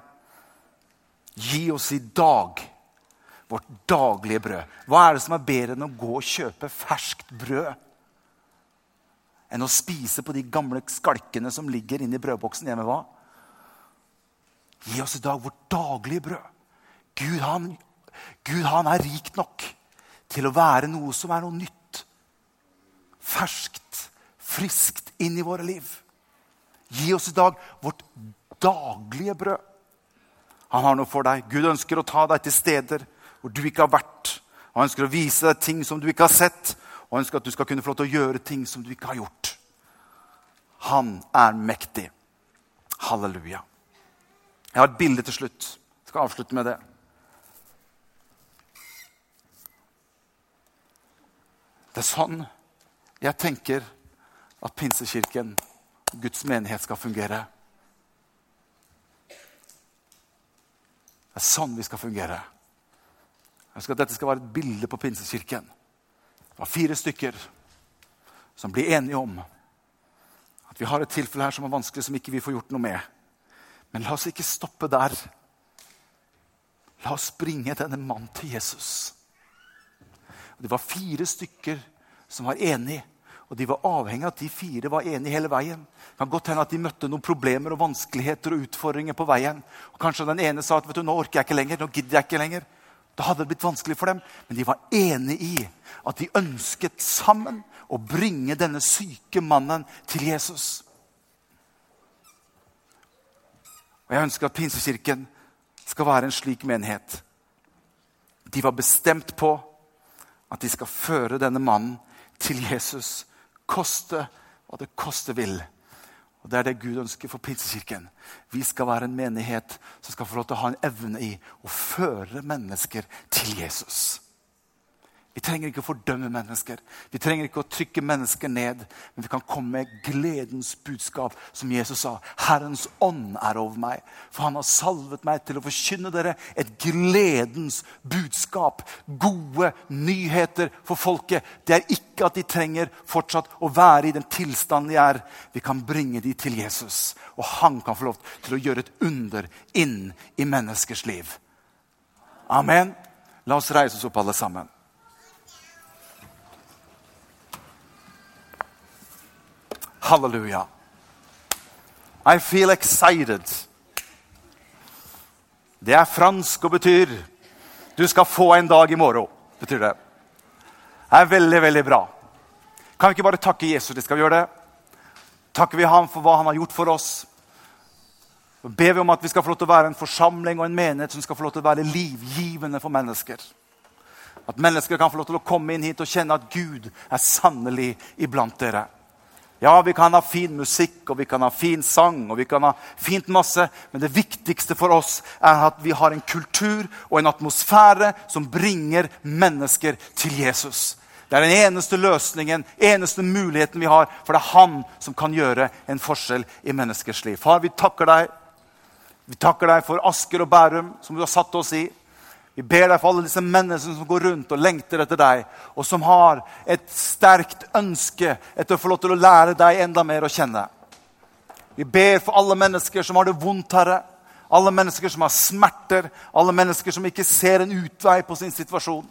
Gi 1.33 1.71
oss 1.71 1.91
i 1.91 1.99
dag 1.99 2.61
vårt 3.49 3.69
daglige 3.89 4.39
brød. 4.39 4.77
Hva 4.89 5.07
er 5.07 5.15
det 5.15 5.23
som 5.25 5.35
er 5.35 5.47
bedre 5.47 5.75
enn 5.75 5.85
å 5.85 5.93
gå 5.97 6.15
og 6.17 6.25
kjøpe 6.25 6.69
ferskt 6.69 7.33
brød? 7.37 7.73
Enn 9.53 9.65
å 9.65 9.69
spise 9.69 10.23
på 10.25 10.33
de 10.33 10.45
gamle 10.49 10.81
skalkene 10.89 11.51
som 11.53 11.69
ligger 11.69 12.01
inni 12.01 12.21
brødboksen 12.21 12.67
hjemme. 12.67 12.85
hva? 12.87 13.03
Gi 14.89 15.01
oss 15.01 15.15
i 15.15 15.23
dag 15.23 15.41
vårt 15.41 15.69
daglige 15.71 16.25
brød. 16.29 16.49
Gud 17.15 17.39
han, 17.45 17.67
Gud, 18.43 18.63
han 18.65 18.89
er 18.89 19.03
rik 19.05 19.29
nok 19.37 19.63
til 20.33 20.49
å 20.49 20.55
være 20.55 20.89
noe 20.89 21.13
som 21.13 21.31
er 21.31 21.43
noe 21.45 21.53
nytt. 21.53 22.01
Ferskt, 23.21 24.07
friskt 24.41 25.13
inn 25.21 25.37
i 25.37 25.45
våre 25.45 25.63
liv. 25.63 25.85
Gi 26.89 27.13
oss 27.13 27.29
i 27.29 27.37
dag 27.37 27.57
vårt 27.81 28.01
daglige 28.61 29.37
brød. 29.37 29.69
Han 30.73 30.87
har 30.87 30.97
noe 30.97 31.09
for 31.09 31.25
deg. 31.25 31.45
Gud 31.51 31.69
ønsker 31.69 32.01
å 32.01 32.07
ta 32.07 32.25
deg 32.31 32.41
til 32.41 32.55
steder 32.55 33.05
hvor 33.41 33.53
du 33.53 33.61
ikke 33.67 33.85
har 33.85 33.93
vært. 33.93 34.39
Han 34.73 34.87
ønsker 34.87 35.05
å 35.05 35.13
vise 35.13 35.45
deg 35.45 35.61
ting 35.61 35.83
som 35.85 36.01
du 36.01 36.09
ikke 36.09 36.25
har 36.25 36.33
sett 36.33 36.73
og 37.13 37.19
ønsker 37.19 37.37
at 37.37 37.45
du 37.45 37.51
skal 37.53 37.67
kunne 37.69 37.83
få 37.85 37.91
lov 37.91 37.99
til 37.99 38.07
å 38.07 38.13
gjøre 38.17 38.39
ting 38.41 38.63
som 38.65 38.81
du 38.81 38.89
ikke 38.89 39.11
har 39.11 39.19
gjort. 39.19 39.51
Han 40.89 41.19
er 41.29 41.53
mektig. 41.53 42.07
Halleluja. 43.05 43.59
Jeg 44.71 44.79
har 44.81 44.87
et 44.89 44.97
bilde 44.97 45.21
til 45.21 45.35
slutt. 45.35 45.67
Jeg 46.01 46.09
skal 46.09 46.23
avslutte 46.23 46.57
med 46.57 46.65
det. 46.65 46.73
Det 51.93 52.01
er 52.01 52.07
sånn 52.07 52.41
jeg 53.21 53.37
tenker 53.39 53.85
at 54.65 54.73
Pinsekirken, 54.75 55.53
Guds 56.17 56.41
menighet, 56.49 56.81
skal 56.81 56.97
fungere. 56.97 57.43
Det 61.29 61.37
er 61.37 61.45
sånn 61.45 61.77
vi 61.77 61.85
skal 61.85 62.01
fungere. 62.01 62.41
Jeg 63.69 63.79
ønsker 63.83 63.93
at 63.93 64.01
dette 64.01 64.17
skal 64.17 64.33
være 64.33 64.41
et 64.41 64.51
bilde 64.57 64.89
på 64.89 64.97
Pinsekirken. 65.05 65.69
Det 66.53 66.61
var 66.61 66.69
fire 66.69 66.95
stykker 66.95 67.37
som 68.55 68.71
blir 68.71 68.93
enige 68.93 69.17
om 69.17 69.39
at 70.73 70.81
vi 70.81 70.85
har 70.85 71.01
et 71.01 71.09
tilfelle 71.09 71.45
her 71.45 71.53
som 71.53 71.65
er 71.65 71.73
vanskelig, 71.73 72.03
som 72.05 72.15
ikke 72.17 72.33
vi 72.33 72.41
får 72.41 72.55
gjort 72.55 72.71
noe 72.73 72.81
med. 72.81 72.99
Men 73.93 74.05
la 74.05 74.15
oss 74.15 74.25
ikke 74.29 74.45
stoppe 74.45 74.89
der. 74.89 75.13
La 77.05 77.13
oss 77.13 77.29
bringe 77.37 77.75
denne 77.77 77.99
mannen 78.01 78.29
til 78.33 78.55
Jesus. 78.55 79.13
Det 80.57 80.69
var 80.71 80.81
fire 80.81 81.25
stykker 81.29 81.81
som 82.31 82.47
var 82.49 82.57
enige, 82.57 83.03
og 83.51 83.57
de 83.59 83.67
var 83.69 83.83
avhengig 83.85 84.25
av 84.25 84.31
at 84.31 84.41
de 84.41 84.49
fire 84.49 84.89
var 84.89 85.05
enige 85.05 85.33
hele 85.35 85.51
veien. 85.51 85.81
Det 85.83 86.21
kan 86.23 86.31
godt 86.31 86.49
hende 86.49 86.63
at 86.65 86.73
de 86.73 86.81
møtte 86.81 87.09
noen 87.11 87.21
problemer 87.21 87.75
og 87.75 87.81
vanskeligheter 87.83 88.55
og 88.55 88.63
utfordringer 88.65 89.17
på 89.17 89.27
veien. 89.29 89.59
Og 89.93 89.99
Kanskje 90.01 90.25
den 90.29 90.41
ene 90.41 90.63
sa 90.65 90.79
at 90.79 90.87
vet 90.89 90.97
du, 90.97 91.03
nå 91.05 91.13
orker 91.19 91.41
jeg 91.41 91.49
ikke 91.49 91.59
lenger, 91.59 91.81
nå 91.83 91.89
gidder 91.93 92.17
jeg 92.17 92.29
ikke 92.29 92.41
lenger. 92.41 92.65
Da 93.17 93.27
hadde 93.27 93.43
det 93.43 93.53
blitt 93.53 93.63
vanskelig 93.63 93.97
for 93.97 94.09
dem, 94.09 94.21
men 94.47 94.57
de 94.57 94.65
var 94.65 94.79
enige 94.91 95.45
i 95.45 95.67
at 96.07 96.17
de 96.17 96.31
ønsket 96.37 97.01
sammen 97.01 97.61
å 97.93 97.99
bringe 98.01 98.57
denne 98.57 98.81
syke 98.81 99.41
mannen 99.41 99.85
til 100.09 100.25
Jesus. 100.31 100.81
Og 104.07 104.15
Jeg 104.15 104.29
ønsker 104.29 104.49
at 104.49 104.57
Pinsekirken 104.57 105.27
skal 105.85 106.09
være 106.09 106.29
en 106.29 106.33
slik 106.33 106.65
menighet. 106.65 107.21
De 108.49 108.63
var 108.63 108.75
bestemt 108.77 109.35
på 109.37 109.53
at 110.51 110.61
de 110.61 110.69
skal 110.69 110.89
føre 110.89 111.39
denne 111.41 111.61
mannen 111.61 111.95
til 112.41 112.59
Jesus, 112.65 113.25
koste 113.65 114.25
hva 114.67 114.77
det 114.81 114.91
koste 114.99 115.35
vil. 115.37 115.55
Og 116.43 116.51
Det 116.51 116.59
er 116.59 116.63
det 116.63 116.79
Gud 116.79 116.99
ønsker 116.99 117.31
for 117.31 117.37
Pinsekirken. 117.39 118.09
Vi 118.51 118.63
skal 118.63 118.87
være 118.87 119.07
en 119.07 119.15
menighet 119.15 119.79
som 120.01 120.11
skal 120.11 120.25
få 120.25 120.35
lov 120.35 120.45
til 120.49 120.57
å 120.57 120.61
ha 120.63 120.71
en 120.73 120.81
evne 120.83 121.21
i 121.23 121.31
å 121.63 121.71
føre 121.71 122.43
mennesker 122.43 123.07
til 123.31 123.57
Jesus. 123.63 124.19
Vi 125.33 125.41
trenger 125.41 125.71
ikke 125.71 125.81
å 125.81 125.85
fordømme 125.87 126.27
mennesker. 126.29 126.77
Vi 127.09 127.19
trenger 127.21 127.47
ikke 127.47 127.63
å 127.63 127.65
trykke 127.65 128.03
mennesker 128.05 128.51
ned. 128.53 128.83
Men 129.15 129.25
vi 129.25 129.31
kan 129.31 129.41
komme 129.49 129.79
med 129.79 129.93
gledens 130.05 130.75
budskap, 130.85 131.33
som 131.57 131.71
Jesus 131.73 132.03
sa. 132.05 132.19
Herrens 132.45 132.85
ånd 133.01 133.39
er 133.41 133.57
over 133.57 133.79
meg, 133.81 134.03
for 134.29 134.45
han 134.45 134.59
har 134.59 134.67
salvet 134.67 135.25
meg 135.25 135.41
til 135.47 135.57
å 135.57 135.63
forkynne 135.65 136.11
dere 136.13 136.35
et 136.53 136.69
gledens 136.83 137.79
budskap. 138.05 138.83
Gode 139.07 139.71
nyheter 139.89 140.69
for 140.85 141.01
folket. 141.01 141.41
Det 141.65 141.79
er 141.79 141.95
ikke 141.97 142.29
at 142.29 142.37
de 142.37 142.45
trenger 142.45 142.93
fortsatt 143.09 143.49
å 143.65 143.71
være 143.73 144.11
i 144.11 144.13
den 144.13 144.29
tilstanden 144.29 144.93
de 144.93 145.01
er. 145.01 145.23
Vi 145.57 145.65
kan 145.65 145.81
bringe 145.81 146.21
de 146.21 146.35
til 146.37 146.61
Jesus, 146.61 147.15
og 147.41 147.49
han 147.57 147.81
kan 147.81 147.97
få 147.97 148.11
lov 148.11 148.21
til 148.45 148.59
å 148.59 148.61
gjøre 148.61 148.85
et 148.85 148.93
under 149.09 149.49
inn 149.73 150.13
i 150.37 150.45
menneskers 150.45 151.07
liv. 151.09 151.33
Amen. 152.53 152.93
La 153.49 153.57
oss 153.57 153.73
reise 153.73 153.97
oss 153.97 154.05
opp, 154.05 154.21
alle 154.21 154.37
sammen. 154.37 154.69
Halleluja. 160.03 160.65
I 162.35 162.39
feel 162.39 162.69
excited. 162.69 163.41
Det 165.79 165.93
er 165.95 166.05
fransk 166.05 166.63
og 166.63 166.71
betyr 166.71 167.07
'du 167.97 168.07
skal 168.07 168.25
få 168.25 168.53
en 168.53 168.67
dag 168.67 168.91
i 168.91 168.95
morgen'. 168.95 169.29
betyr 169.59 169.79
Det 169.79 169.95
Det 171.09 171.19
er 171.19 171.25
veldig, 171.25 171.61
veldig 171.61 171.85
bra. 171.85 172.07
Kan 172.99 173.09
vi 173.09 173.11
ikke 173.11 173.23
bare 173.23 173.37
takke 173.37 173.73
Jesus? 173.73 173.95
Det 173.95 174.03
skal 174.03 174.17
vi 174.17 174.21
gjøre 174.21 174.41
det. 174.41 174.49
Takker 175.53 175.77
vi 175.77 175.83
ham 175.83 176.07
for 176.07 176.21
hva 176.21 176.37
han 176.37 176.45
har 176.45 176.53
gjort 176.53 176.73
for 176.73 176.89
oss. 176.89 177.25
Så 178.61 178.69
ber 178.69 178.93
vi 178.93 178.99
om 178.99 179.09
at 179.09 179.23
vi 179.23 179.27
skal 179.27 179.43
få 179.43 179.49
lov 179.49 179.57
til 179.57 179.67
å 179.67 179.75
være 179.75 179.87
en 179.87 179.95
forsamling 179.95 180.59
og 180.59 180.65
en 180.65 180.75
menighet 180.75 181.11
som 181.11 181.21
skal 181.21 181.35
få 181.35 181.43
lov 181.43 181.51
til 181.51 181.61
å 181.61 181.69
være 181.69 181.83
livgivende 181.83 182.79
for 182.79 182.89
mennesker. 182.89 183.37
At 184.47 184.57
mennesker 184.57 184.97
kan 184.97 185.11
få 185.11 185.17
lov 185.17 185.25
til 185.25 185.35
å 185.35 185.45
komme 185.45 185.73
inn 185.73 185.83
hit 185.83 186.01
og 186.01 186.07
kjenne 186.07 186.33
at 186.33 186.49
Gud 186.51 186.91
er 187.11 187.17
sannelig 187.17 187.97
iblant 188.17 188.59
dere. 188.59 188.87
Ja, 189.63 189.81
vi 189.81 189.93
kan 189.93 190.13
ha 190.13 190.19
fin 190.21 190.57
musikk 190.59 191.07
og 191.13 191.21
vi 191.21 191.25
kan 191.25 191.39
ha 191.45 191.47
fin 191.47 191.79
sang 191.87 192.25
og 192.27 192.35
vi 192.35 192.43
kan 192.43 192.65
ha 192.67 192.73
fint 192.99 193.29
masse, 193.31 193.63
men 193.93 194.01
det 194.03 194.09
viktigste 194.11 194.75
for 194.75 194.91
oss 194.91 195.21
er 195.39 195.61
at 195.69 195.77
vi 195.79 195.93
har 195.95 196.11
en 196.11 196.25
kultur 196.27 196.81
og 197.07 197.21
en 197.21 197.29
atmosfære 197.31 198.09
som 198.27 198.49
bringer 198.51 199.07
mennesker 199.23 199.95
til 200.19 200.35
Jesus. 200.35 200.97
Det 201.29 201.37
er 201.39 201.47
den 201.47 201.55
eneste 201.55 201.95
løsningen, 201.95 202.65
eneste 202.75 203.23
muligheten 203.23 203.79
vi 203.79 203.87
har, 203.87 204.11
for 204.25 204.35
det 204.35 204.41
er 204.41 204.51
han 204.51 204.75
som 204.99 205.15
kan 205.15 205.31
gjøre 205.31 205.69
en 205.87 206.03
forskjell 206.09 206.43
i 206.67 206.75
menneskers 206.75 207.23
liv. 207.23 207.39
Far, 207.39 207.63
vi 207.63 207.71
takker 207.71 208.11
deg. 208.11 208.27
Vi 209.31 209.39
takker 209.39 209.71
deg 209.71 209.87
for 209.87 210.03
Asker 210.03 210.43
og 210.43 210.51
Bærum, 210.51 210.91
som 210.99 211.15
du 211.15 211.23
har 211.23 211.31
satt 211.31 211.55
oss 211.55 211.71
i. 211.71 211.85
Vi 212.53 212.61
ber 212.61 212.85
deg 212.91 212.99
for 213.01 213.09
alle 213.09 213.25
disse 213.25 213.41
menneskene 213.41 213.97
som 213.97 214.07
går 214.07 214.27
rundt 214.27 214.51
og 214.53 214.61
lengter 214.61 215.01
etter 215.01 215.17
deg, 215.17 215.43
og 215.73 215.85
som 215.87 216.03
har 216.05 216.43
et 216.69 216.83
sterkt 216.93 217.65
ønske 217.73 218.35
etter 218.53 218.75
å 218.75 218.81
få 218.81 218.91
lov 218.91 219.01
til 219.01 219.15
å 219.15 219.17
lære 219.17 219.55
deg 219.57 219.81
enda 219.87 220.03
mer 220.05 220.27
å 220.27 220.31
kjenne. 220.31 220.67
Vi 221.73 221.83
ber 221.83 222.19
for 222.21 222.37
alle 222.37 222.57
mennesker 222.59 223.01
som 223.01 223.17
har 223.17 223.25
det 223.25 223.39
vondt, 223.41 223.73
Herre. 223.73 224.03
Alle 224.53 224.69
mennesker 224.69 225.09
som 225.09 225.23
har 225.25 225.33
smerter, 225.33 226.11
alle 226.29 226.53
mennesker 226.53 226.93
som 226.93 227.05
ikke 227.09 227.25
ser 227.25 227.63
en 227.63 227.73
utvei 227.73 228.19
på 228.21 228.35
sin 228.37 228.53
situasjon. 228.53 229.05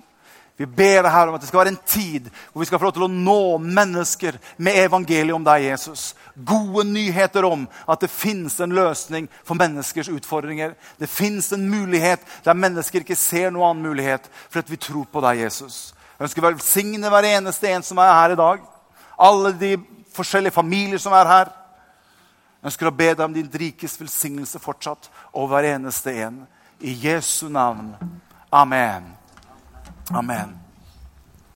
Vi 0.61 0.67
ber 0.67 1.01
deg 1.01 1.11
her 1.11 1.31
om 1.31 1.37
at 1.37 1.43
det 1.43 1.49
skal 1.49 1.63
være 1.63 1.73
en 1.73 1.85
tid 1.89 2.27
hvor 2.53 2.61
vi 2.61 2.67
skal 2.69 2.79
få 2.79 2.87
lov 2.87 2.95
til 2.97 3.07
å 3.07 3.13
nå 3.13 3.39
mennesker 3.65 4.37
med 4.63 4.77
evangeliet 4.83 5.35
om 5.35 5.47
deg, 5.47 5.65
Jesus. 5.71 6.13
Gode 6.37 6.85
nyheter 6.91 7.47
om 7.49 7.65
at 7.89 8.05
det 8.05 8.11
fins 8.13 8.59
en 8.61 8.75
løsning 8.77 9.31
for 9.49 9.59
menneskers 9.59 10.11
utfordringer. 10.13 10.75
Det 11.01 11.09
fins 11.11 11.49
en 11.57 11.65
mulighet 11.71 12.27
der 12.45 12.59
mennesker 12.59 13.01
ikke 13.01 13.17
ser 13.19 13.51
noen 13.51 13.71
annen 13.71 13.89
mulighet 13.89 14.29
for 14.49 14.61
at 14.61 14.71
vi 14.71 14.81
tror 14.81 15.09
på 15.09 15.25
deg, 15.25 15.41
Jesus. 15.47 15.95
Jeg 16.19 16.29
ønsker 16.29 16.45
å 16.45 16.51
velsigne 16.51 17.11
hver 17.11 17.31
eneste 17.33 17.73
en 17.73 17.87
som 17.87 17.99
er 18.05 18.13
her 18.13 18.37
i 18.37 18.39
dag. 18.39 18.69
Alle 19.23 19.55
de 19.57 19.73
forskjellige 20.13 20.55
familier 20.55 21.01
som 21.01 21.17
er 21.17 21.33
her. 21.33 21.55
Jeg 22.61 22.71
ønsker 22.71 22.93
å 22.93 22.95
be 22.95 23.09
deg 23.15 23.25
om 23.25 23.35
din 23.35 23.49
rikes 23.49 23.97
velsignelse 23.99 24.61
fortsatt 24.63 25.09
over 25.33 25.57
hver 25.57 25.73
eneste 25.73 26.15
en. 26.23 26.45
I 26.79 26.93
Jesu 27.09 27.49
navn. 27.49 27.95
Amen. 28.53 29.22
Amen. 30.11 30.62